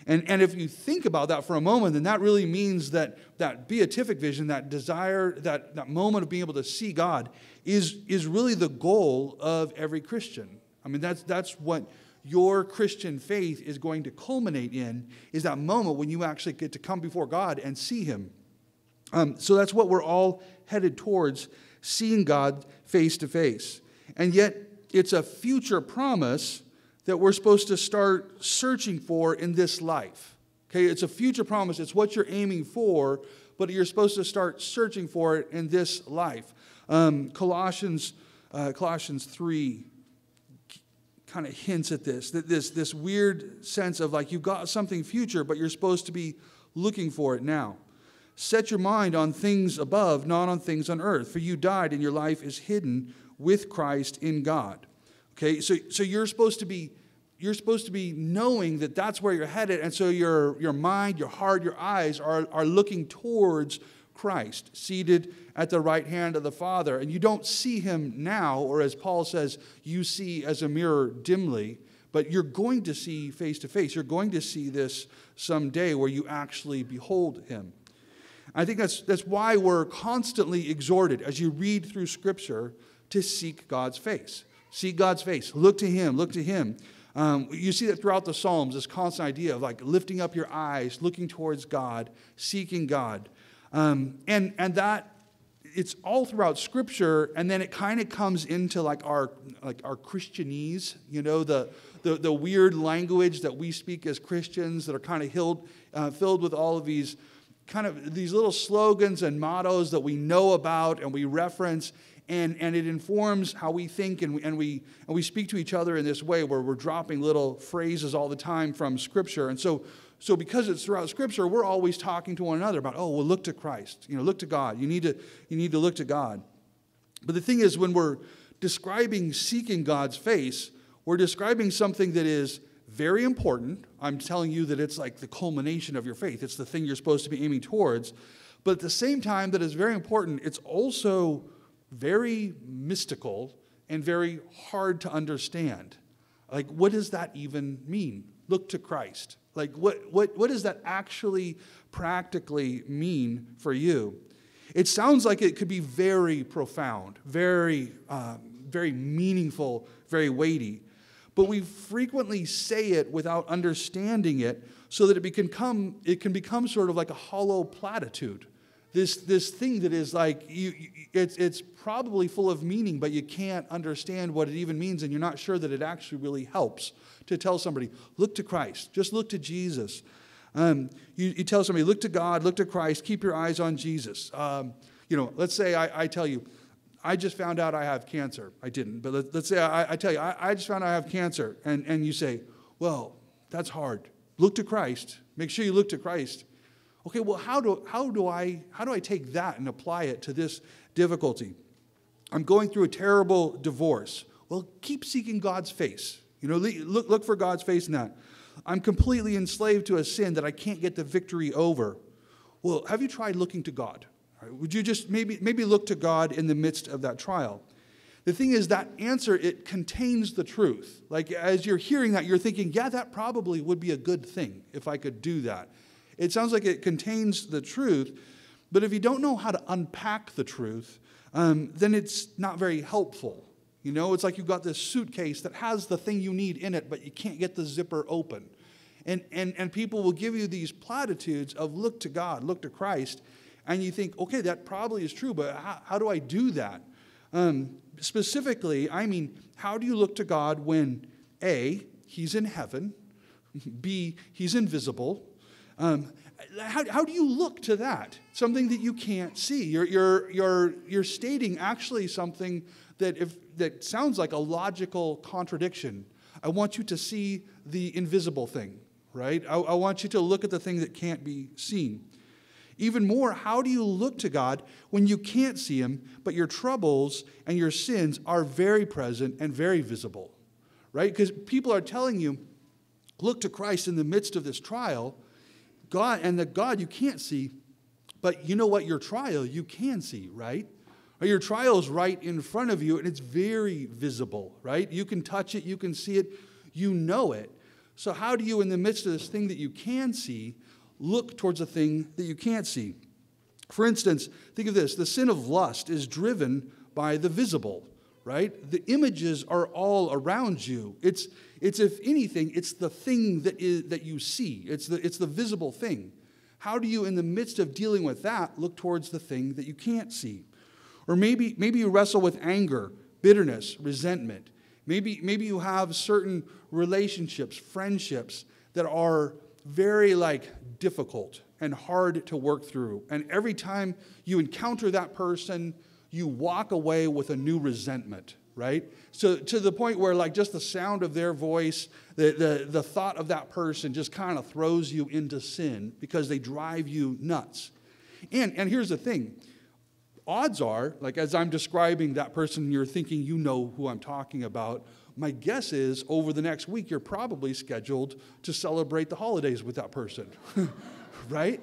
And, 0.07 0.25
and 0.31 0.41
if 0.41 0.55
you 0.55 0.69
think 0.69 1.05
about 1.05 1.29
that 1.29 1.45
for 1.45 1.57
a 1.57 1.61
moment, 1.61 1.93
then 1.93 2.05
that 2.05 2.21
really 2.21 2.47
means 2.47 2.93
that 2.93 3.19
that 3.37 3.69
beatific 3.69 4.19
vision, 4.19 4.47
that 4.47 4.71
desire, 4.71 5.39
that, 5.41 5.77
that 5.77 5.91
moment 5.91 6.23
of 6.23 6.31
being 6.31 6.41
able 6.41 6.55
to 6.55 6.65
see 6.65 6.95
God, 6.95 7.29
is, 7.67 7.97
is 8.07 8.27
really 8.27 8.55
the 8.55 8.71
goal 8.71 9.37
of 9.39 9.75
every 9.77 10.01
Christian. 10.01 10.61
I 10.83 10.89
mean, 10.89 11.03
that's, 11.03 11.23
that's 11.25 11.61
what 11.61 11.91
your 12.29 12.65
Christian 12.65 13.19
faith 13.19 13.63
is 13.63 13.79
going 13.79 14.03
to 14.05 14.11
culminate 14.11 14.73
in 14.73 15.09
is 15.33 15.45
that 15.45 15.59
moment 15.59 15.97
when 15.97 16.11
you 16.11 16.25
actually 16.25 16.53
get 16.53 16.73
to 16.73 16.79
come 16.79 17.01
before 17.01 17.27
God 17.27 17.59
and 17.59 17.77
see 17.77 18.05
Him. 18.05 18.31
Um, 19.13 19.39
so 19.39 19.55
that's 19.55 19.73
what 19.73 19.89
we're 19.89 20.03
all 20.03 20.43
headed 20.67 20.97
towards 20.97 21.49
seeing 21.81 22.25
God 22.25 22.67
face 22.85 23.17
to 23.19 23.29
face. 23.29 23.81
And 24.17 24.35
yet, 24.35 24.57
it's 24.93 25.13
a 25.13 25.23
future 25.23 25.81
promise 25.81 26.63
that 27.05 27.17
we're 27.17 27.33
supposed 27.33 27.69
to 27.69 27.77
start 27.77 28.45
searching 28.45 28.99
for 28.99 29.35
in 29.35 29.55
this 29.55 29.81
life. 29.81 30.37
Okay, 30.71 30.85
it's 30.85 31.03
a 31.03 31.09
future 31.09 31.45
promise, 31.45 31.81
it's 31.81 31.95
what 31.95 32.15
you're 32.15 32.27
aiming 32.29 32.65
for, 32.65 33.23
but 33.59 33.71
you're 33.71 33.87
supposed 33.87 34.17
to 34.17 34.25
start 34.25 34.61
searching 34.61 35.09
for 35.09 35.37
it 35.37 35.49
in 35.51 35.69
this 35.69 36.07
life. 36.07 36.53
Um, 36.89 37.31
Colossians, 37.31 38.13
uh, 38.53 38.73
Colossians 38.75 39.25
3 39.25 39.85
kind 41.29 41.47
of 41.47 41.53
hints 41.53 41.93
at 41.93 42.05
this, 42.05 42.31
that 42.33 42.49
this, 42.49 42.71
this 42.71 42.95
weird 42.95 43.65
sense 43.65 44.01
of 44.01 44.13
like 44.13 44.33
you've 44.33 44.43
got 44.43 44.69
something 44.69 45.05
future, 45.05 45.45
but 45.45 45.57
you're 45.57 45.69
supposed 45.69 46.07
to 46.07 46.13
be 46.13 46.35
looking 46.75 47.11
for 47.11 47.35
it 47.35 47.43
now. 47.43 47.77
Set 48.35 48.71
your 48.71 48.79
mind 48.79 49.15
on 49.15 49.33
things 49.33 49.79
above, 49.79 50.27
not 50.27 50.49
on 50.49 50.61
things 50.61 50.89
on 50.89 51.01
earth, 51.01 51.29
for 51.29 51.39
you 51.41 51.57
died 51.57 51.93
and 51.93 52.01
your 52.01 52.13
life 52.13 52.43
is 52.43 52.59
hidden 52.59 53.15
with 53.39 53.69
Christ 53.69 54.19
in 54.23 54.43
God. 54.43 54.87
Okay, 55.33 55.61
so, 55.61 55.77
so 55.91 56.03
you're 56.03 56.27
supposed 56.27 56.59
to 56.61 56.67
be 56.67 56.91
you're 57.41 57.55
supposed 57.55 57.87
to 57.87 57.93
be 57.93 58.13
knowing 58.13 58.81
that 58.81 58.97
that's 58.97 59.23
where 59.23 59.33
you're 59.33 59.47
headed. 59.47 59.79
And 59.79 59.95
so 59.95 60.09
your, 60.09 60.61
your 60.61 60.73
mind, 60.73 61.21
your 61.21 61.29
heart, 61.29 61.63
your 61.63 61.79
eyes 61.79 62.19
are, 62.19 62.49
are 62.51 62.65
looking 62.65 63.07
towards 63.07 63.79
Christ, 64.19 64.77
seated 64.77 65.33
at 65.55 65.71
the 65.71 65.81
right 65.81 66.05
hand 66.05 66.35
of 66.35 66.43
the 66.43 66.51
Father. 66.51 66.99
And 66.99 67.09
you 67.09 67.21
don't 67.21 67.47
see 67.47 67.79
him 67.79 68.13
now, 68.17 68.61
or 68.61 68.83
as 68.83 68.97
Paul 68.97 69.25
says, 69.25 69.59
you 69.85 70.03
see 70.03 70.45
as 70.45 70.61
a 70.61 70.69
mirror 70.69 71.07
dimly, 71.09 71.79
but 72.11 72.33
you're 72.33 72.43
going 72.43 72.83
to 72.83 72.95
see 72.95 73.31
face 73.31 73.61
to 73.61 73.69
face. 73.69 73.95
You're 73.95 74.03
going 74.03 74.33
to 74.33 74.41
see 74.41 74.71
this 74.71 75.07
someday 75.37 75.95
where 75.95 76.09
you 76.09 76.27
actually 76.29 76.83
behold 76.83 77.45
him. 77.47 77.73
I 78.57 78.65
think 78.65 78.79
that's, 78.79 79.03
that's 79.03 79.25
why 79.25 79.57
we're 79.57 79.85
constantly 79.85 80.69
exhorted 80.69 81.23
as 81.23 81.39
you 81.39 81.51
read 81.51 81.87
through 81.87 82.07
Scripture 82.07 82.73
to 83.11 83.23
seek 83.23 83.69
God's 83.69 83.99
face. 83.99 84.45
Seek 84.71 84.97
God's 84.97 85.23
face. 85.23 85.55
Look 85.55 85.79
to 85.79 85.89
Him. 85.89 86.17
Look 86.17 86.33
to 86.33 86.43
Him. 86.43 86.77
Um, 87.15 87.49
you 87.53 87.73
see 87.73 87.87
that 87.87 88.01
throughout 88.01 88.25
the 88.25 88.35
Psalms, 88.35 88.75
this 88.75 88.87
constant 88.87 89.29
idea 89.29 89.55
of 89.55 89.63
like 89.63 89.81
lifting 89.83 90.21
up 90.21 90.35
your 90.35 90.49
eyes, 90.53 90.99
looking 91.01 91.29
towards 91.29 91.65
God, 91.65 92.11
seeking 92.37 92.87
God. 92.87 93.29
Um, 93.73 94.15
and, 94.27 94.55
and 94.59 94.75
that, 94.77 95.15
it's 95.75 95.95
all 96.03 96.25
throughout 96.25 96.59
Scripture, 96.59 97.31
and 97.37 97.51
then 97.51 97.63
it 97.63 97.71
kind 97.71 98.01
of 98.01 98.09
comes 98.09 98.45
into 98.45 98.83
like 98.83 99.05
our, 99.05 99.31
like 99.63 99.81
our 99.85 99.97
Christianese, 99.97 100.97
you 101.11 101.23
know, 101.23 101.45
the, 101.45 101.71
the, 102.03 102.15
the 102.17 102.33
weird 102.33 102.75
language 102.75 103.43
that 103.43 103.57
we 103.57 103.71
speak 103.71 104.07
as 104.07 104.19
Christians 104.19 104.87
that 104.87 104.95
are 104.95 105.01
kind 105.01 105.23
of 105.23 105.33
filled, 105.33 105.69
uh, 105.95 106.11
filled 106.11 106.43
with 106.43 106.55
all 106.55 106.77
of 106.79 106.85
these 106.85 107.17
kind 107.67 107.87
of 107.87 108.15
these 108.15 108.33
little 108.33 108.51
slogans 108.51 109.23
and 109.23 109.39
mottos 109.39 109.91
that 109.91 110.01
we 110.01 110.17
know 110.17 110.55
about 110.55 111.03
and 111.03 111.13
we 111.13 111.27
reference 111.27 111.93
and, 112.29 112.57
and 112.61 112.77
it 112.77 112.87
informs 112.87 113.55
how 113.55 113.71
we 113.71 113.89
think 113.89 114.21
and 114.21 114.35
we, 114.35 114.43
and, 114.43 114.59
we, 114.59 114.83
and 115.07 115.15
we 115.15 115.23
speak 115.23 115.49
to 115.49 115.57
each 115.57 115.73
other 115.73 115.97
in 115.97 116.05
this 116.05 116.23
way 116.23 116.45
where 116.45 116.61
we're 116.61 116.75
dropping 116.75 117.23
little 117.23 117.55
phrases 117.55 118.15
all 118.15 118.29
the 118.29 118.37
time 118.37 118.75
from 118.75 118.99
Scripture. 118.99 119.49
And 119.49 119.59
so, 119.59 119.83
so 120.19 120.37
because 120.37 120.69
it's 120.69 120.85
throughout 120.85 121.09
Scripture, 121.09 121.47
we're 121.47 121.65
always 121.65 121.97
talking 121.97 122.35
to 122.37 122.45
one 122.45 122.59
another 122.59 122.79
about, 122.79 122.95
oh, 122.97 123.09
well, 123.11 123.25
look 123.25 123.45
to 123.45 123.53
Christ. 123.53 124.07
You 124.09 124.17
know, 124.17 124.23
look 124.23 124.39
to 124.41 124.47
God. 124.47 124.81
You 124.81 124.87
need 124.87 125.05
to, 125.05 125.17
you 125.49 125.57
need 125.57 125.73
to 125.73 125.79
look 125.79 125.95
to 125.97 126.05
God. 126.05 126.43
But 127.25 127.35
the 127.35 127.41
thing 127.41 127.61
is, 127.61 127.79
when 127.79 127.93
we're 127.93 128.19
describing 128.61 129.33
seeking 129.33 129.85
God's 129.85 130.17
face, 130.17 130.71
we're 131.05 131.17
describing 131.17 131.71
something 131.71 132.13
that 132.13 132.27
is 132.27 132.61
very 132.89 133.23
important. 133.23 133.85
I'm 134.01 134.19
telling 134.19 134.51
you 134.51 134.67
that 134.67 134.81
it's 134.81 134.99
like 134.99 135.19
the 135.19 135.29
culmination 135.29 135.95
of 135.97 136.05
your 136.05 136.15
faith. 136.15 136.43
It's 136.43 136.57
the 136.57 136.67
thing 136.67 136.85
you're 136.85 136.97
supposed 136.97 137.25
to 137.25 137.31
be 137.31 137.45
aiming 137.45 137.61
towards. 137.61 138.13
But 138.65 138.73
at 138.73 138.81
the 138.81 138.91
same 138.91 139.21
time, 139.21 139.53
that 139.53 139.63
is 139.63 139.75
very 139.75 139.95
important, 139.95 140.41
it's 140.43 140.59
also 140.59 141.45
very 141.93 142.55
mystical 142.67 143.55
and 143.89 144.03
very 144.03 144.41
hard 144.71 145.01
to 145.03 145.13
understand. 145.13 145.97
Like, 146.51 146.69
what 146.69 146.93
does 146.93 147.11
that 147.11 147.31
even 147.35 147.79
mean? 147.87 148.25
Look 148.49 148.69
to 148.71 148.79
Christ. 148.79 149.37
Like, 149.55 149.75
what, 149.77 150.13
what, 150.13 150.37
what 150.37 150.51
does 150.51 150.63
that 150.63 150.81
actually 150.85 151.59
practically 151.91 152.83
mean 152.89 153.49
for 153.59 153.73
you? 153.73 154.21
It 154.75 154.87
sounds 154.89 155.25
like 155.25 155.43
it 155.43 155.57
could 155.57 155.69
be 155.69 155.81
very 155.81 156.45
profound, 156.45 157.19
very, 157.25 157.93
uh, 158.09 158.37
very 158.69 158.93
meaningful, 158.93 159.89
very 160.09 160.29
weighty. 160.29 160.83
But 161.35 161.45
we 161.45 161.61
frequently 161.61 162.45
say 162.45 162.91
it 162.93 163.11
without 163.11 163.49
understanding 163.49 164.41
it 164.41 164.63
so 164.89 165.07
that 165.07 165.25
it, 165.25 165.31
can, 165.35 165.49
come, 165.49 165.97
it 166.05 166.21
can 166.21 166.33
become 166.33 166.69
sort 166.69 166.91
of 166.91 166.97
like 166.97 167.11
a 167.11 167.15
hollow 167.15 167.65
platitude 167.65 168.47
this, 168.93 169.17
this 169.19 169.51
thing 169.51 169.81
that 169.81 169.93
is 169.93 170.15
like, 170.15 170.45
you, 170.49 170.73
it's, 171.13 171.37
it's 171.37 171.61
probably 171.61 172.27
full 172.27 172.51
of 172.51 172.63
meaning, 172.63 172.99
but 172.99 173.11
you 173.11 173.23
can't 173.23 173.67
understand 173.71 174.33
what 174.33 174.49
it 174.49 174.55
even 174.55 174.79
means, 174.79 175.03
and 175.03 175.13
you're 175.13 175.21
not 175.21 175.39
sure 175.39 175.59
that 175.59 175.71
it 175.71 175.83
actually 175.83 176.19
really 176.19 176.45
helps 176.45 176.93
to 177.27 177.37
tell 177.37 177.59
somebody, 177.59 177.91
look 178.17 178.35
to 178.37 178.43
Christ, 178.43 178.93
just 178.93 179.13
look 179.13 179.29
to 179.29 179.39
Jesus. 179.39 180.03
Um, 180.55 180.91
you, 181.17 181.35
you, 181.37 181.45
tell 181.45 181.63
somebody, 181.65 181.85
look 181.85 182.01
to 182.01 182.09
God, 182.09 182.43
look 182.43 182.57
to 182.57 182.65
Christ, 182.65 183.05
keep 183.05 183.23
your 183.23 183.35
eyes 183.35 183.61
on 183.61 183.77
Jesus. 183.77 184.31
Um, 184.33 184.73
you 185.09 185.17
know, 185.17 185.33
let's 185.37 185.55
say 185.55 185.75
I, 185.75 186.05
I, 186.05 186.07
tell 186.07 186.27
you, 186.27 186.45
I 187.05 187.17
just 187.17 187.37
found 187.37 187.61
out 187.61 187.75
I 187.75 187.85
have 187.85 188.07
cancer. 188.07 188.53
I 188.63 188.71
didn't, 188.71 189.01
but 189.01 189.13
let, 189.13 189.35
us 189.35 189.49
say 189.49 189.59
I, 189.59 189.93
I, 189.93 189.97
tell 189.97 190.13
you, 190.13 190.19
I, 190.19 190.35
I 190.39 190.55
just 190.55 190.67
found 190.67 190.83
out 190.83 190.89
I 190.89 190.95
have 190.95 191.09
cancer, 191.09 191.59
and, 191.65 191.85
and 191.87 192.07
you 192.07 192.13
say, 192.13 192.41
well, 192.79 193.17
that's 193.51 193.69
hard. 193.69 194.09
Look 194.39 194.55
to 194.55 194.65
Christ. 194.65 195.19
Make 195.37 195.51
sure 195.51 195.65
you 195.65 195.73
look 195.73 195.89
to 195.91 195.99
Christ. 195.99 196.45
Okay, 197.09 197.21
well, 197.21 197.39
how 197.39 197.59
do, 197.59 197.83
how, 197.87 198.11
do 198.11 198.29
I, 198.29 198.61
how 198.69 198.85
do 198.85 198.93
I 198.93 199.01
take 199.01 199.33
that 199.33 199.59
and 199.59 199.67
apply 199.67 200.05
it 200.05 200.21
to 200.23 200.35
this 200.35 200.61
difficulty? 200.95 201.55
I'm 202.31 202.43
going 202.43 202.69
through 202.69 202.85
a 202.85 202.89
terrible 202.89 203.53
divorce. 203.53 204.27
Well, 204.51 204.69
keep 204.83 205.07
seeking 205.07 205.41
God's 205.41 205.71
face. 205.71 206.19
You 206.43 206.51
know, 206.51 206.59
look, 206.59 207.09
look 207.09 207.25
for 207.25 207.35
God's 207.35 207.63
face 207.63 207.87
in 207.87 207.95
that. 207.95 208.15
I'm 208.67 208.81
completely 208.81 209.37
enslaved 209.37 209.87
to 209.87 209.97
a 209.97 210.05
sin 210.05 210.35
that 210.35 210.45
I 210.45 210.51
can't 210.51 210.83
get 210.83 210.97
the 210.97 211.05
victory 211.05 211.51
over. 211.55 211.97
Well, 212.63 212.85
have 212.91 213.01
you 213.01 213.09
tried 213.09 213.37
looking 213.37 213.63
to 213.63 213.71
God? 213.71 214.05
Would 214.47 214.75
you 214.75 214.83
just 214.83 215.09
maybe, 215.09 215.39
maybe 215.41 215.65
look 215.65 215.87
to 215.87 215.95
God 215.95 216.33
in 216.33 216.47
the 216.47 216.55
midst 216.55 216.89
of 216.89 217.01
that 217.01 217.19
trial? 217.19 217.63
The 218.27 218.35
thing 218.35 218.51
is, 218.51 218.69
that 218.69 218.91
answer, 218.99 219.35
it 219.35 219.65
contains 219.65 220.35
the 220.35 220.45
truth. 220.45 221.01
Like, 221.09 221.33
as 221.33 221.65
you're 221.65 221.79
hearing 221.79 222.13
that, 222.13 222.27
you're 222.27 222.37
thinking, 222.37 222.71
yeah, 222.75 222.91
that 222.91 223.13
probably 223.13 223.63
would 223.63 223.81
be 223.81 223.93
a 223.93 223.97
good 223.97 224.27
thing 224.27 224.63
if 224.75 224.87
I 224.87 224.99
could 224.99 225.23
do 225.23 225.41
that. 225.43 225.71
It 226.19 226.33
sounds 226.33 226.53
like 226.53 226.65
it 226.65 226.83
contains 226.83 227.47
the 227.47 227.61
truth, 227.61 228.19
but 228.71 228.85
if 228.85 228.93
you 228.93 228.99
don't 228.99 229.23
know 229.23 229.37
how 229.37 229.53
to 229.53 229.63
unpack 229.69 230.35
the 230.35 230.45
truth, 230.45 230.99
um, 231.33 231.71
then 231.75 231.95
it's 231.95 232.39
not 232.39 232.59
very 232.59 232.83
helpful. 232.83 233.45
You 233.83 233.93
know, 233.93 234.13
it's 234.13 234.25
like 234.25 234.37
you've 234.37 234.47
got 234.47 234.65
this 234.65 234.79
suitcase 234.79 235.41
that 235.43 235.55
has 235.55 235.87
the 235.87 235.97
thing 235.97 236.21
you 236.21 236.35
need 236.35 236.59
in 236.59 236.75
it, 236.75 236.91
but 236.91 237.05
you 237.05 237.11
can't 237.11 237.39
get 237.39 237.55
the 237.55 237.65
zipper 237.65 238.05
open. 238.09 238.51
And, 239.07 239.25
and, 239.33 239.55
and 239.57 239.73
people 239.73 240.03
will 240.03 240.13
give 240.13 240.35
you 240.35 240.47
these 240.47 240.73
platitudes 240.73 241.55
of 241.55 241.75
look 241.75 242.01
to 242.01 242.09
God, 242.09 242.45
look 242.45 242.61
to 242.63 242.69
Christ, 242.69 243.23
and 243.67 243.83
you 243.83 243.91
think, 243.93 244.19
okay, 244.19 244.41
that 244.43 244.67
probably 244.67 245.05
is 245.05 245.13
true, 245.13 245.33
but 245.33 245.55
how, 245.57 245.81
how 245.85 245.99
do 245.99 246.09
I 246.09 246.19
do 246.19 246.51
that? 246.53 246.83
Um, 247.33 247.77
specifically, 248.01 248.91
I 248.91 249.07
mean, 249.07 249.39
how 249.57 249.79
do 249.79 249.87
you 249.87 249.97
look 249.97 250.17
to 250.17 250.25
God 250.25 250.61
when 250.61 251.07
A, 251.43 251.87
He's 252.07 252.35
in 252.35 252.47
heaven, 252.47 252.95
B, 253.81 254.17
He's 254.33 254.55
invisible, 254.55 255.28
um, 255.79 256.13
how, 256.61 256.85
how 256.91 257.05
do 257.05 257.13
you 257.13 257.29
look 257.29 257.63
to 257.63 257.77
that? 257.77 258.19
Something 258.33 258.69
that 258.69 258.81
you 258.81 258.93
can't 258.93 259.37
see. 259.37 259.65
You're, 259.65 259.87
you're, 259.87 260.31
you're, 260.31 260.75
you're 260.87 261.05
stating 261.05 261.59
actually 261.59 262.09
something 262.09 262.63
that, 262.99 263.19
if, 263.19 263.37
that 263.57 263.85
sounds 263.85 264.19
like 264.19 264.33
a 264.33 264.39
logical 264.39 265.17
contradiction. 265.17 266.05
I 266.43 266.49
want 266.49 266.79
you 266.79 266.85
to 266.85 266.97
see 266.97 267.45
the 267.67 267.97
invisible 267.97 268.47
thing, 268.47 268.79
right? 269.13 269.43
I, 269.49 269.57
I 269.57 269.75
want 269.75 270.03
you 270.03 270.09
to 270.11 270.21
look 270.21 270.45
at 270.45 270.51
the 270.51 270.61
thing 270.61 270.81
that 270.81 270.95
can't 270.95 271.25
be 271.25 271.51
seen. 271.57 272.05
Even 272.79 273.07
more, 273.07 273.33
how 273.33 273.61
do 273.61 273.71
you 273.71 273.85
look 273.85 274.19
to 274.19 274.29
God 274.29 274.63
when 274.91 275.07
you 275.07 275.19
can't 275.19 275.59
see 275.59 275.81
Him, 275.81 276.03
but 276.23 276.35
your 276.35 276.47
troubles 276.47 277.25
and 277.47 277.59
your 277.59 277.73
sins 277.73 278.21
are 278.25 278.45
very 278.45 278.87
present 278.87 279.41
and 279.41 279.53
very 279.53 279.81
visible, 279.81 280.33
right? 280.93 281.11
Because 281.11 281.33
people 281.33 281.73
are 281.73 281.81
telling 281.81 282.21
you, 282.21 282.39
look 283.21 283.41
to 283.41 283.49
Christ 283.49 283.89
in 283.89 283.97
the 283.97 284.05
midst 284.05 284.37
of 284.37 284.45
this 284.45 284.61
trial, 284.61 285.17
God 285.91 286.21
and 286.23 286.39
the 286.39 286.47
God 286.47 286.81
you 286.81 286.87
can't 286.87 287.21
see, 287.21 287.51
but 288.21 288.49
you 288.49 288.57
know 288.57 288.67
what? 288.67 288.87
Your 288.87 288.99
trial 288.99 289.47
you 289.47 289.63
can 289.63 290.01
see, 290.01 290.29
right? 290.33 290.67
Your 291.21 291.39
trial 291.39 291.79
is 291.79 291.89
right 291.89 292.23
in 292.23 292.41
front 292.43 292.71
of 292.71 292.83
you 292.83 292.99
and 292.99 293.07
it's 293.07 293.21
very 293.21 293.87
visible, 293.87 294.55
right? 294.63 294.91
You 294.91 295.05
can 295.05 295.23
touch 295.23 295.55
it, 295.55 295.65
you 295.65 295.77
can 295.77 295.93
see 295.93 296.17
it, 296.17 296.31
you 296.73 296.95
know 296.95 297.33
it. 297.33 297.51
So, 297.97 298.13
how 298.13 298.37
do 298.37 298.45
you, 298.45 298.61
in 298.61 298.69
the 298.69 298.79
midst 298.79 299.07
of 299.07 299.13
this 299.13 299.27
thing 299.27 299.49
that 299.49 299.57
you 299.57 299.71
can 299.71 300.13
see, 300.13 300.55
look 301.01 301.37
towards 301.37 301.61
a 301.61 301.67
thing 301.67 302.07
that 302.17 302.23
you 302.23 302.37
can't 302.37 302.67
see? 302.67 302.95
For 303.71 303.87
instance, 303.87 304.29
think 304.55 304.69
of 304.69 304.75
this 304.75 304.95
the 304.95 305.07
sin 305.07 305.29
of 305.29 305.49
lust 305.49 305.91
is 305.91 306.07
driven 306.07 306.71
by 306.95 307.17
the 307.17 307.29
visible, 307.29 307.88
right? 308.29 308.71
The 308.71 308.85
images 308.89 309.43
are 309.45 309.69
all 309.69 310.13
around 310.13 310.67
you. 310.67 310.95
It's, 311.01 311.29
it's 311.63 311.81
if 311.81 311.99
anything, 312.05 312.53
it's 312.55 312.75
the 312.75 312.91
thing 312.91 313.41
that, 313.41 313.59
is, 313.59 313.85
that 313.85 314.03
you 314.03 314.19
see, 314.19 314.65
it's 314.67 314.87
the, 314.87 315.05
it's 315.05 315.17
the 315.17 315.27
visible 315.27 315.73
thing. 315.73 316.13
How 316.59 316.79
do 316.79 316.87
you, 316.87 317.07
in 317.07 317.15
the 317.15 317.23
midst 317.23 317.59
of 317.59 317.75
dealing 317.75 318.03
with 318.03 318.23
that, 318.25 318.59
look 318.59 318.77
towards 318.77 319.09
the 319.09 319.19
thing 319.19 319.55
that 319.55 319.67
you 319.67 319.73
can't 319.73 320.13
see? 320.13 320.45
Or 321.07 321.17
maybe, 321.17 321.55
maybe 321.57 321.79
you 321.79 321.89
wrestle 321.89 322.21
with 322.21 322.39
anger, 322.43 322.93
bitterness, 323.23 323.81
resentment. 323.81 324.51
Maybe, 324.85 325.21
maybe 325.23 325.47
you 325.47 325.61
have 325.61 325.97
certain 325.97 326.43
relationships, 326.71 327.57
friendships 327.57 328.45
that 328.75 328.87
are 328.87 329.37
very 329.65 330.15
like 330.15 330.79
difficult 330.79 331.41
and 331.63 331.73
hard 331.73 332.27
to 332.27 332.37
work 332.37 332.67
through. 332.67 333.05
And 333.09 333.25
every 333.31 333.55
time 333.55 333.95
you 334.27 334.39
encounter 334.39 334.91
that 334.91 335.15
person, 335.15 335.73
you 336.11 336.27
walk 336.27 336.73
away 336.73 337.09
with 337.09 337.31
a 337.31 337.37
new 337.37 337.59
resentment 337.59 338.37
right? 338.59 338.93
So 339.13 339.37
to 339.37 339.61
the 339.61 339.71
point 339.71 340.01
where 340.01 340.17
like 340.17 340.35
just 340.35 340.53
the 340.53 340.61
sound 340.61 341.05
of 341.05 341.15
their 341.15 341.33
voice, 341.33 341.87
the, 342.17 342.33
the, 342.33 342.67
the 342.69 342.83
thought 342.83 343.17
of 343.17 343.29
that 343.29 343.51
person 343.51 343.95
just 343.95 344.11
kind 344.11 344.37
of 344.37 344.49
throws 344.49 344.93
you 344.93 345.07
into 345.07 345.41
sin 345.41 345.93
because 346.01 346.29
they 346.29 346.41
drive 346.41 346.89
you 346.89 347.17
nuts. 347.21 347.71
And, 348.33 348.53
and 348.57 348.69
here's 348.69 348.89
the 348.89 348.97
thing. 348.97 349.37
Odds 350.27 350.61
are, 350.61 350.97
like 350.99 351.17
as 351.17 351.37
I'm 351.37 351.51
describing 351.51 352.15
that 352.15 352.35
person, 352.35 352.73
you're 352.73 352.85
thinking 352.85 353.23
you 353.23 353.39
know 353.39 353.73
who 353.77 353.87
I'm 353.87 354.01
talking 354.01 354.43
about. 354.43 354.85
my 355.17 355.31
guess 355.31 355.73
is 355.73 356.05
over 356.09 356.33
the 356.33 356.43
next 356.43 356.67
week, 356.67 356.91
you're 356.91 356.99
probably 356.99 357.55
scheduled 357.55 358.21
to 358.43 358.53
celebrate 358.53 359.09
the 359.09 359.17
holidays 359.17 359.63
with 359.63 359.77
that 359.77 359.93
person, 359.93 360.29
right? 361.29 361.61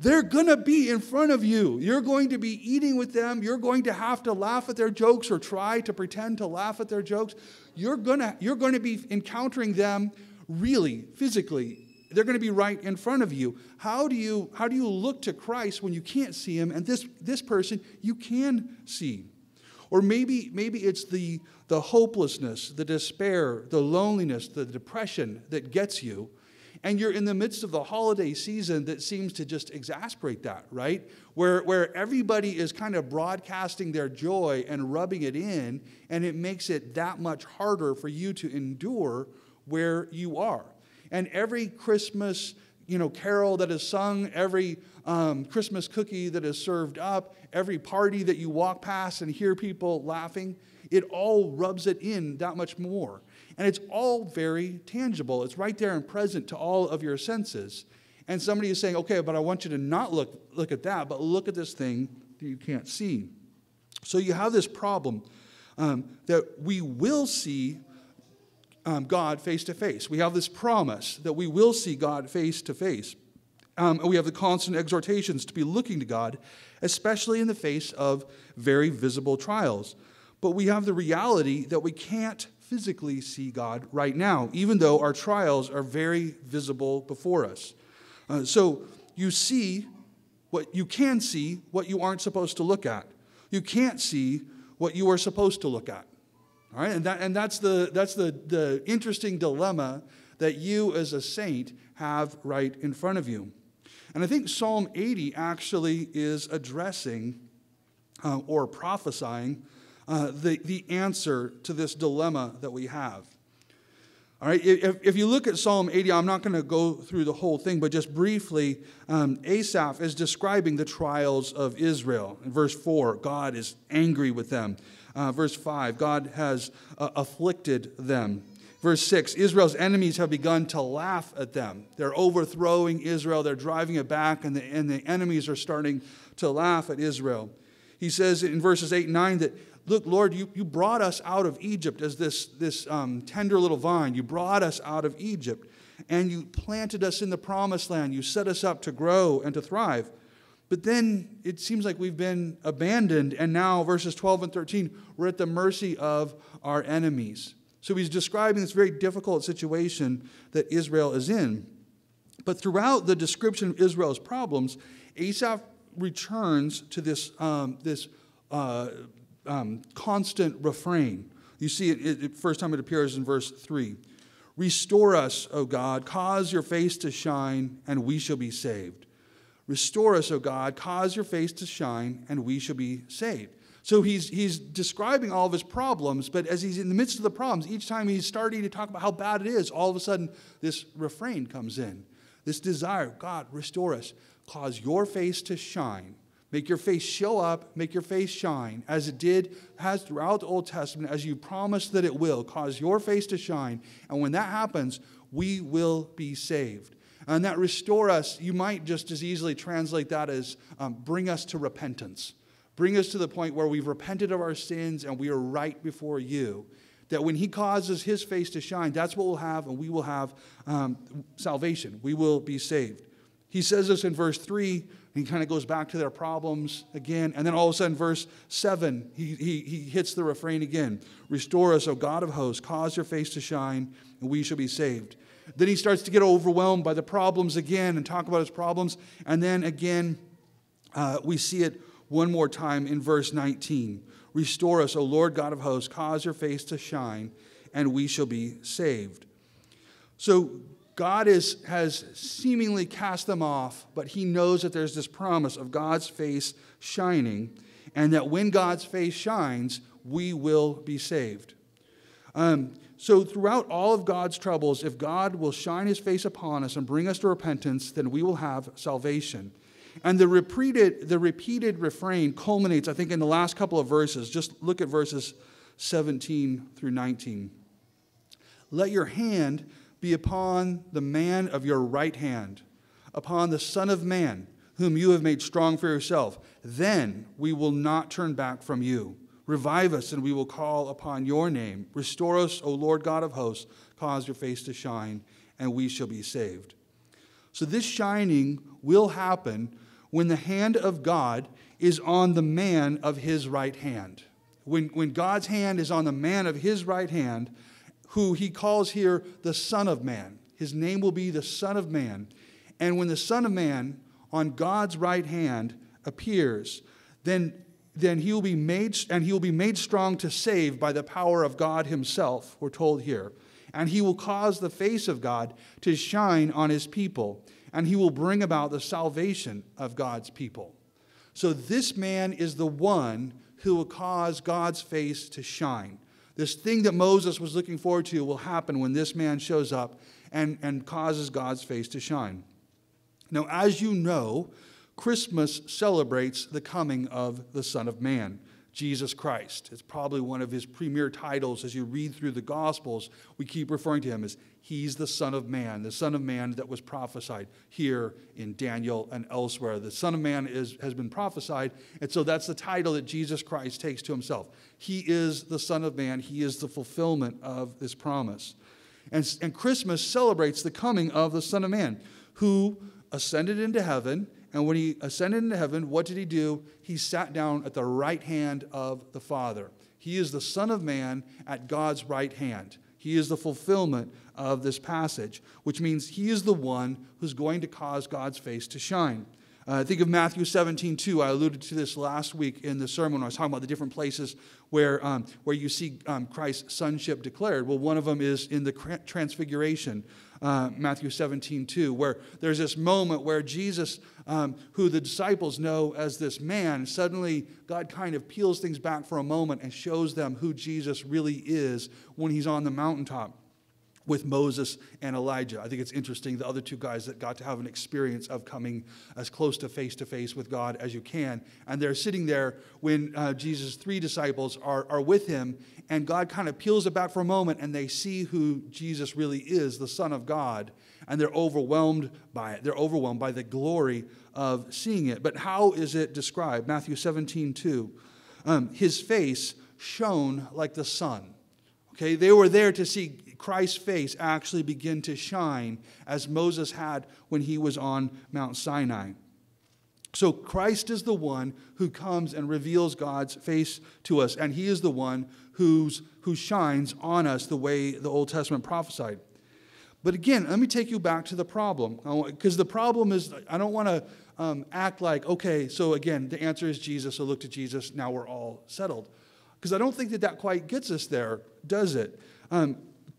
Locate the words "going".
0.22-0.46, 2.00-2.30, 3.58-3.82, 7.98-8.20, 8.56-8.72, 12.24-12.34, 116.42-116.54, 387.34-387.60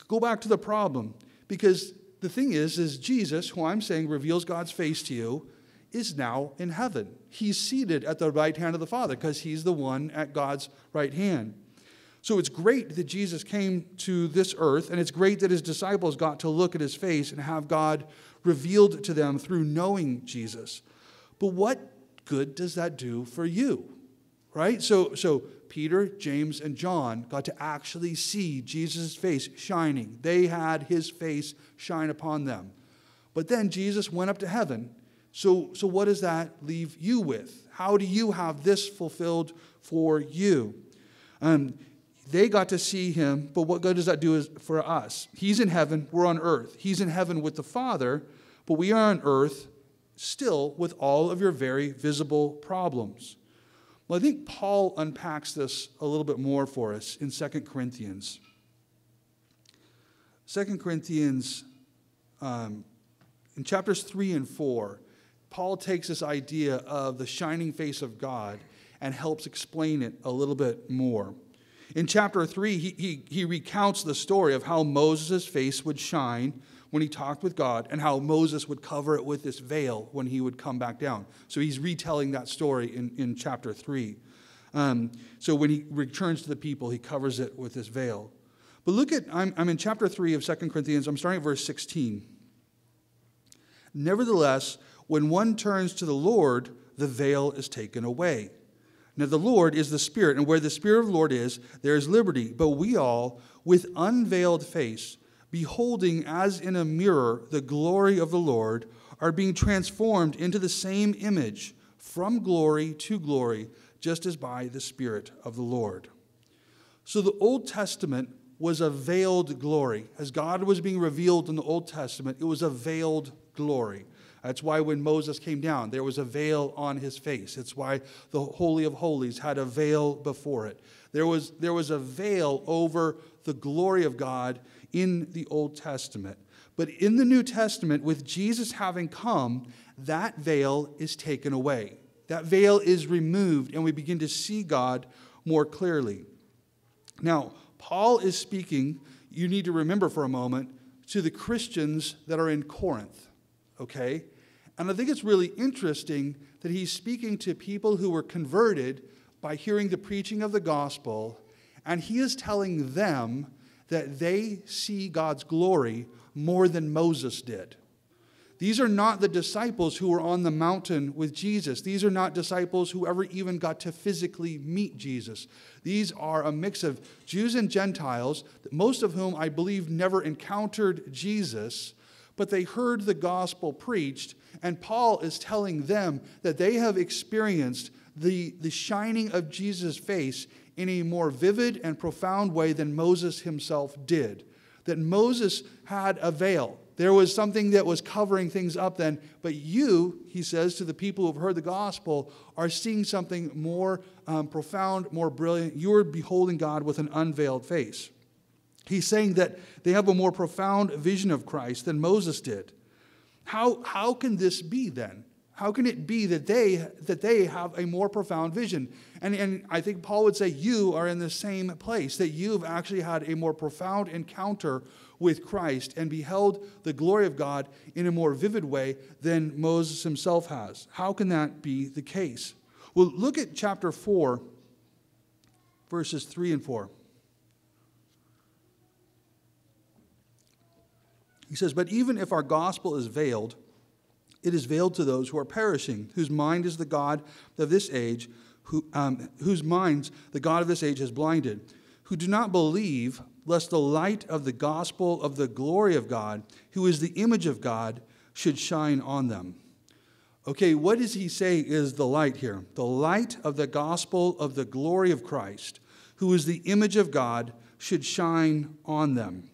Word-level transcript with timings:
go 0.08 0.20
back 0.20 0.42
to 0.42 0.48
the 0.48 0.58
problem. 0.58 1.14
Because 1.48 1.94
the 2.22 2.30
thing 2.30 2.54
is 2.54 2.80
is 2.80 2.98
jesus 2.98 3.50
who 3.50 3.66
i'm 3.66 3.82
saying 3.82 4.08
reveals 4.08 4.46
god's 4.46 4.72
face 4.72 5.04
to 5.04 5.14
you 5.14 5.48
is 5.92 6.16
now 6.16 6.54
in 6.58 6.70
heaven. 6.70 7.14
He's 7.30 7.60
seated 7.60 8.06
at 8.06 8.18
the 8.18 8.32
right 8.32 8.56
hand 8.56 8.76
of 8.76 8.80
the 8.80 8.88
father 8.88 9.14
because 9.14 9.42
he's 9.42 9.66
the 9.66 9.74
one 9.74 10.10
at 10.12 10.32
god's 10.32 10.70
right 10.94 11.14
hand. 11.14 11.54
So 12.22 12.40
it's 12.40 12.48
great 12.48 12.96
that 12.96 13.04
jesus 13.06 13.44
came 13.44 13.86
to 13.98 14.28
this 14.30 14.56
earth 14.58 14.90
and 14.90 15.00
it's 15.00 15.12
great 15.12 15.42
that 15.42 15.52
his 15.52 15.62
disciples 15.62 16.16
got 16.16 16.40
to 16.42 16.50
look 16.50 16.76
at 16.76 16.82
his 16.82 16.96
face 16.96 17.32
and 17.32 17.42
have 17.42 17.68
god 17.68 18.06
revealed 18.44 19.04
to 19.04 19.14
them 19.14 19.38
through 19.38 19.64
knowing 19.64 20.24
jesus. 20.24 20.82
But 21.40 21.48
what 21.48 21.92
good 22.26 22.56
does 22.56 22.76
that 22.76 22.98
do 22.98 23.26
for 23.26 23.46
you? 23.46 23.98
Right? 24.54 24.82
So 24.82 25.16
so 25.16 25.44
Peter, 25.71 26.05
James, 26.05 26.60
and 26.60 26.75
John 26.75 27.25
got 27.29 27.45
to 27.45 27.63
actually 27.63 28.13
see 28.13 28.60
Jesus' 28.60 29.15
face 29.15 29.47
shining. 29.55 30.19
They 30.21 30.47
had 30.47 30.84
his 30.84 31.10
face 31.10 31.53
shine 31.77 32.10
upon 32.10 32.43
them. 32.43 32.71
But 33.34 33.47
then 33.47 33.69
Jesus 33.69 34.12
went 34.12 34.29
up 34.29 34.38
to 34.39 34.49
heaven. 34.49 34.93
So, 35.31 35.69
so 35.73 35.88
what 35.88 36.05
does 36.05 36.19
that 36.19 36.55
leave 36.62 36.97
you 36.99 37.21
with? 37.21 37.69
How 37.71 37.95
do 37.95 38.03
you 38.03 38.34
have 38.34 38.65
this 38.65 38.89
fulfilled 38.89 39.53
for 39.79 40.19
you? 40.19 40.75
Um, 41.41 41.75
they 42.29 42.49
got 42.49 42.67
to 42.69 42.77
see 42.77 43.13
him, 43.13 43.49
but 43.53 43.62
what 43.62 43.81
good 43.81 43.95
does 43.95 44.07
that 44.07 44.19
do 44.19 44.43
for 44.43 44.86
us? 44.86 45.29
He's 45.34 45.62
in 45.62 45.69
heaven, 45.69 46.05
we're 46.12 46.25
on 46.25 46.38
earth. 46.38 46.75
He's 46.79 46.99
in 46.99 47.07
heaven 47.07 47.41
with 47.41 47.55
the 47.55 47.63
Father, 47.63 48.23
but 48.65 48.73
we 48.73 48.91
are 48.91 49.10
on 49.10 49.21
earth 49.23 49.67
still 50.17 50.73
with 50.77 50.93
all 50.99 51.31
of 51.31 51.39
your 51.39 51.53
very 51.53 51.91
visible 51.91 52.49
problems. 52.49 53.38
Well, 54.12 54.19
I 54.19 54.24
think 54.24 54.45
Paul 54.45 54.93
unpacks 54.97 55.54
this 55.54 55.88
a 56.02 56.06
little 56.06 56.26
bit 56.26 56.38
more 56.38 56.65
for 56.65 56.93
us 56.93 57.15
in 57.21 57.32
2 57.32 57.62
Corinthians. 57.62 58.41
2 60.47 60.78
Corinthians, 60.80 61.63
um, 62.41 62.84
in 63.56 63.63
chapters 63.63 64.04
3 64.04 64.34
and 64.34 64.45
4, 64.45 65.00
Paul 65.50 65.78
takes 65.78 66.10
this 66.10 66.21
idea 66.21 66.76
of 66.80 67.19
the 67.19 67.26
shining 67.26 67.71
face 67.71 68.02
of 68.02 68.17
God 68.17 68.60
and 69.00 69.15
helps 69.15 69.45
explain 69.45 70.02
it 70.02 70.15
a 70.26 70.30
little 70.30 70.56
bit 70.56 70.89
more. 70.89 71.34
In 71.95 72.06
chapter 72.06 72.45
3, 72.45 72.78
he, 72.80 72.89
he, 72.97 73.24
he 73.30 73.45
recounts 73.45 74.04
the 74.04 74.13
story 74.13 74.54
of 74.54 74.63
how 74.63 74.84
Moses' 74.84 75.47
face 75.47 75.86
would 75.86 75.97
shine 75.97 76.62
when 76.91 77.01
he 77.01 77.10
talked 77.10 77.41
with 77.41 77.56
God 77.56 77.88
and 77.89 77.99
how 77.99 78.19
Moses 78.19 78.67
would 78.67 78.82
cover 78.82 79.15
it 79.15 79.25
with 79.25 79.43
this 79.43 79.60
veil 79.60 80.10
when 80.12 80.27
he 80.27 80.39
would 80.39 80.58
come 80.58 80.77
back 80.77 80.99
down. 80.99 81.25
So 81.47 81.60
he's 81.60 81.80
retelling 81.80 82.32
that 82.32 82.47
story 82.47 82.95
in, 82.95 83.12
in 83.17 83.36
chapter 83.36 83.73
3. 83.73 84.17
Um, 84.73 85.12
so 85.39 85.56
when 85.56 85.69
he 85.69 85.86
returns 85.89 86.43
to 86.43 86.49
the 86.49 86.56
people, 86.56 86.89
he 86.89 86.99
covers 86.99 87.39
it 87.39 87.58
with 87.58 87.73
this 87.73 87.88
veil. 87.88 88.32
But 88.86 88.91
look 88.91 89.12
at, 89.12 89.25
I'm, 89.32 89.54
I'm 89.58 89.69
in 89.69 89.77
chapter 89.77 90.08
3 90.08 90.34
of 90.34 90.45
2 90.45 90.56
Corinthians, 90.69 91.08
I'm 91.08 91.17
starting 91.17 91.38
at 91.38 91.43
verse 91.43 91.65
16. 91.65 92.23
Nevertheless, 93.93 94.77
when 95.08 95.30
one 95.30 95.56
turns 95.56 95.93
to 95.95 96.06
the 96.06 96.13
Lord, 96.13 96.69
the 96.97 97.08
veil 97.08 97.51
is 97.51 97.67
taken 97.67 98.04
away. 98.04 98.49
Now, 99.17 99.25
the 99.25 99.38
Lord 99.38 99.75
is 99.75 99.89
the 99.89 99.99
Spirit, 99.99 100.38
and 100.38 100.47
where 100.47 100.60
the 100.60 100.69
Spirit 100.69 101.01
of 101.01 101.08
the 101.08 101.12
Lord 101.12 101.34
is, 101.34 101.60
there 101.82 101.95
is 101.95 102.08
liberty. 102.08 102.51
But 102.51 102.69
we 102.69 102.95
all, 102.95 103.41
with 103.65 103.86
unveiled 103.95 104.65
face, 104.65 105.17
beholding 105.52 106.26
as 106.26 106.60
in 106.60 106.76
a 106.76 106.86
mirror 106.86 107.44
the 107.52 107.62
glory 107.62 108.18
of 108.18 108.32
the 108.32 108.40
Lord, 108.40 108.90
are 109.20 109.32
being 109.32 109.54
transformed 109.54 110.36
into 110.36 110.58
the 110.58 110.70
same 110.70 111.14
image 111.20 111.76
from 111.98 112.42
glory 112.42 112.94
to 112.94 113.20
glory, 113.20 113.70
just 114.00 114.26
as 114.26 114.36
by 114.36 114.68
the 114.68 114.82
Spirit 114.82 115.32
of 115.44 115.56
the 115.56 115.62
Lord. 115.62 116.08
So 117.06 117.22
the 117.22 117.38
Old 117.40 117.68
Testament 117.68 118.30
was 118.58 118.82
a 118.82 118.90
veiled 118.90 119.60
glory. 119.60 120.08
As 120.18 120.32
God 120.32 120.64
was 120.64 120.82
being 120.82 121.00
revealed 121.00 121.50
in 121.50 121.56
the 121.56 121.62
Old 121.62 121.88
Testament, 121.88 122.38
it 122.40 122.46
was 122.46 122.62
a 122.62 122.70
veiled 122.70 123.32
glory. 123.56 124.06
That's 124.44 124.64
why 124.64 124.80
when 124.80 125.04
Moses 125.04 125.40
came 125.40 125.62
down, 125.62 125.92
there 125.92 126.04
was 126.04 126.18
a 126.18 126.24
veil 126.24 126.74
on 126.76 126.98
his 126.98 127.18
face. 127.18 127.58
It's 127.58 127.78
why 127.78 128.02
the 128.32 128.44
Holy 128.44 128.86
of 128.86 128.94
Holies 128.94 129.40
had 129.40 129.58
a 129.58 129.66
veil 129.66 130.16
before 130.16 130.66
it. 130.68 130.80
There 131.12 131.28
was, 131.28 131.52
there 131.60 131.74
was 131.74 131.92
a 131.92 132.00
veil 132.00 132.64
over 132.66 133.18
the 133.44 133.54
glory 133.54 134.04
of 134.04 134.18
God 134.18 134.60
in 134.93 135.32
the 135.32 135.47
Old 135.49 135.75
Testament. 135.75 136.38
But 136.75 136.89
in 136.89 137.17
the 137.17 137.25
New 137.25 137.43
Testament, 137.43 138.04
with 138.04 138.25
Jesus 138.25 138.73
having 138.73 139.08
come, 139.08 139.67
that 139.97 140.38
veil 140.38 140.95
is 140.97 141.15
taken 141.15 141.54
away. 141.54 141.97
That 142.27 142.45
veil 142.45 142.80
is 142.80 143.08
removed, 143.08 143.73
and 143.73 143.84
we 143.84 143.91
begin 143.91 144.19
to 144.19 144.27
see 144.27 144.63
God 144.63 145.06
more 145.45 145.65
clearly. 145.65 146.25
Now, 147.21 147.51
Paul 147.77 148.19
is 148.19 148.38
speaking, 148.38 149.01
you 149.30 149.47
need 149.47 149.65
to 149.65 149.71
remember 149.71 150.08
for 150.10 150.23
a 150.23 150.30
moment, 150.30 150.69
to 151.08 151.21
the 151.21 151.32
Christians 151.32 152.15
that 152.27 152.39
are 152.39 152.49
in 152.49 152.63
Corinth, 152.63 153.27
okay? 153.80 154.23
And 154.77 154.89
I 154.89 154.93
think 154.93 155.10
it's 155.10 155.23
really 155.23 155.47
interesting 155.58 156.38
that 156.62 156.71
he's 156.71 156.91
speaking 156.91 157.38
to 157.39 157.54
people 157.54 157.97
who 157.97 158.10
were 158.12 158.23
converted 158.23 159.04
by 159.41 159.56
hearing 159.56 159.89
the 159.89 159.97
preaching 159.97 160.41
of 160.41 160.51
the 160.51 160.60
gospel, 160.60 161.38
and 161.86 161.99
he 161.99 162.19
is 162.19 162.36
telling 162.36 162.93
them 162.93 163.47
that 163.91 164.19
they 164.19 164.60
see 164.65 165.10
God's 165.10 165.43
glory 165.43 166.08
more 166.34 166.67
than 166.67 166.93
Moses 166.93 167.41
did. 167.41 167.75
These 168.58 168.80
are 168.80 168.88
not 168.88 169.19
the 169.19 169.27
disciples 169.27 169.97
who 169.97 170.10
were 170.10 170.21
on 170.21 170.43
the 170.43 170.51
mountain 170.51 171.13
with 171.15 171.34
Jesus. 171.34 171.82
These 171.82 172.04
are 172.04 172.12
not 172.12 172.34
disciples 172.34 172.91
who 172.91 173.06
ever 173.06 173.25
even 173.25 173.58
got 173.58 173.80
to 173.82 173.91
physically 173.91 174.60
meet 174.60 174.97
Jesus. 174.97 175.47
These 175.84 176.12
are 176.13 176.43
a 176.43 176.51
mix 176.51 176.84
of 176.84 177.01
Jews 177.25 177.56
and 177.56 177.69
Gentiles, 177.69 178.43
most 178.71 179.04
of 179.04 179.13
whom 179.13 179.36
I 179.36 179.49
believe 179.49 179.89
never 179.89 180.21
encountered 180.21 181.12
Jesus, 181.12 181.93
but 182.38 182.49
they 182.49 182.63
heard 182.63 183.01
the 183.01 183.13
gospel 183.13 183.73
preached, 183.73 184.36
and 184.63 184.80
Paul 184.80 185.19
is 185.19 185.38
telling 185.38 185.82
them 185.88 186.21
that 186.43 186.58
they 186.58 186.75
have 186.75 186.97
experienced 186.97 187.91
the, 188.15 188.54
the 188.62 188.69
shining 188.69 189.32
of 189.32 189.49
Jesus' 189.49 189.97
face 189.97 190.47
in 190.82 190.89
a 190.89 191.04
more 191.04 191.30
vivid 191.32 191.80
and 191.84 192.00
profound 192.00 192.54
way 192.54 192.74
than 192.74 192.96
Moses 192.96 193.41
himself 193.41 193.96
did. 194.06 194.44
That 194.86 194.98
Moses 194.98 195.63
had 195.86 196.17
a 196.22 196.32
veil. 196.32 196.80
There 196.98 197.13
was 197.13 197.34
something 197.34 197.72
that 197.72 197.86
was 197.86 198.02
covering 198.02 198.50
things 198.50 198.76
up 198.76 198.98
then, 198.98 199.20
but 199.41 199.56
you, 199.56 200.20
he 200.28 200.44
says 200.44 200.76
to 200.76 200.84
the 200.84 200.94
people 200.94 201.26
who 201.26 201.34
have 201.34 201.41
heard 201.41 201.56
the 201.56 201.62
gospel, 201.62 202.32
are 202.58 202.70
seeing 202.70 203.04
something 203.04 203.52
more 203.56 204.02
um, 204.28 204.48
profound, 204.48 205.12
more 205.12 205.30
brilliant. 205.30 205.76
You 205.76 205.94
are 205.94 206.04
beholding 206.04 206.58
God 206.58 206.84
with 206.84 207.00
an 207.00 207.10
unveiled 207.13 207.65
face. 207.65 208.10
He's 208.86 209.08
saying 209.08 209.36
that 209.36 209.58
they 209.84 209.94
have 209.94 210.08
a 210.10 210.13
more 210.13 210.32
profound 210.32 210.91
vision 210.91 211.32
of 211.32 211.46
Christ 211.46 211.86
than 211.86 212.00
Moses 212.00 212.41
did. 212.41 212.72
How, 213.46 213.82
how 213.84 214.13
can 214.13 214.38
this 214.38 214.62
be 214.62 214.89
then? 214.89 215.26
How 215.62 215.71
can 215.71 215.86
it 215.86 216.08
be 216.08 216.26
that 216.26 216.47
they, 216.47 216.78
that 217.02 217.21
they 217.21 217.45
have 217.45 217.78
a 217.78 217.86
more 217.86 218.10
profound 218.10 218.52
vision? 218.52 218.91
And, 219.21 219.36
and 219.36 219.63
I 219.69 219.80
think 219.80 220.02
Paul 220.02 220.24
would 220.24 220.36
say 220.36 220.47
you 220.47 220.95
are 220.95 221.08
in 221.08 221.19
the 221.19 221.30
same 221.30 221.67
place, 221.78 222.17
that 222.17 222.30
you've 222.30 222.65
actually 222.65 223.02
had 223.02 223.30
a 223.30 223.36
more 223.36 223.54
profound 223.54 224.08
encounter 224.08 224.82
with 225.19 225.45
Christ 225.45 225.93
and 225.95 226.10
beheld 226.10 226.65
the 226.82 226.93
glory 226.93 227.28
of 227.28 227.36
God 227.36 227.69
in 227.93 228.08
a 228.08 228.12
more 228.12 228.34
vivid 228.34 228.65
way 228.65 228.97
than 229.21 229.54
Moses 229.62 230.02
himself 230.02 230.47
has. 230.47 230.88
How 230.93 231.13
can 231.13 231.30
that 231.30 231.62
be 231.62 231.86
the 231.86 232.02
case? 232.02 232.56
Well, 232.95 233.12
look 233.15 233.38
at 233.38 233.54
chapter 233.54 233.91
4, 233.91 234.41
verses 235.91 236.24
3 236.24 236.54
and 236.54 236.65
4. 236.65 236.89
He 241.50 241.56
says, 241.56 241.71
But 241.71 241.89
even 241.89 242.17
if 242.17 242.32
our 242.32 242.41
gospel 242.41 242.95
is 242.95 243.06
veiled, 243.06 243.54
it 244.43 244.54
is 244.54 244.65
veiled 244.65 244.95
to 244.95 245.04
those 245.04 245.30
who 245.30 245.38
are 245.38 245.45
perishing, 245.45 246.10
whose 246.15 246.30
mind 246.30 246.65
is 246.65 246.77
the 246.77 246.86
God 246.86 247.21
of 247.58 247.69
this 247.69 247.89
age, 247.91 248.30
who, 248.63 248.86
um, 248.93 249.30
whose 249.43 249.63
minds 249.63 250.12
the 250.32 250.39
God 250.39 250.62
of 250.62 250.67
this 250.67 250.84
age 250.84 250.99
has 250.99 251.12
blinded, 251.12 251.62
who 252.04 252.15
do 252.15 252.27
not 252.27 252.51
believe, 252.51 253.21
lest 253.45 253.69
the 253.69 253.80
light 253.80 254.25
of 254.25 254.45
the 254.45 254.51
gospel 254.51 255.21
of 255.21 255.36
the 255.36 255.47
glory 255.47 255.95
of 255.95 256.08
God, 256.08 256.43
who 256.71 256.86
is 256.88 256.99
the 256.99 257.10
image 257.10 257.45
of 257.45 257.62
God, 257.62 258.01
should 258.34 258.58
shine 258.58 259.01
on 259.01 259.27
them. 259.27 259.56
Okay, 260.47 260.73
what 260.73 260.97
does 260.97 261.13
he 261.13 261.27
say 261.27 261.60
is 261.60 261.93
the 261.93 262.08
light 262.08 262.38
here? 262.38 262.65
The 262.73 262.86
light 262.86 263.38
of 263.43 263.58
the 263.58 263.67
gospel 263.67 264.39
of 264.39 264.56
the 264.56 264.65
glory 264.65 265.12
of 265.12 265.23
Christ, 265.23 265.80
who 266.15 266.34
is 266.34 266.45
the 266.45 266.62
image 266.65 266.95
of 266.95 267.12
God, 267.12 267.54
should 267.77 268.04
shine 268.06 268.75
on 268.86 269.15
them. 269.15 269.49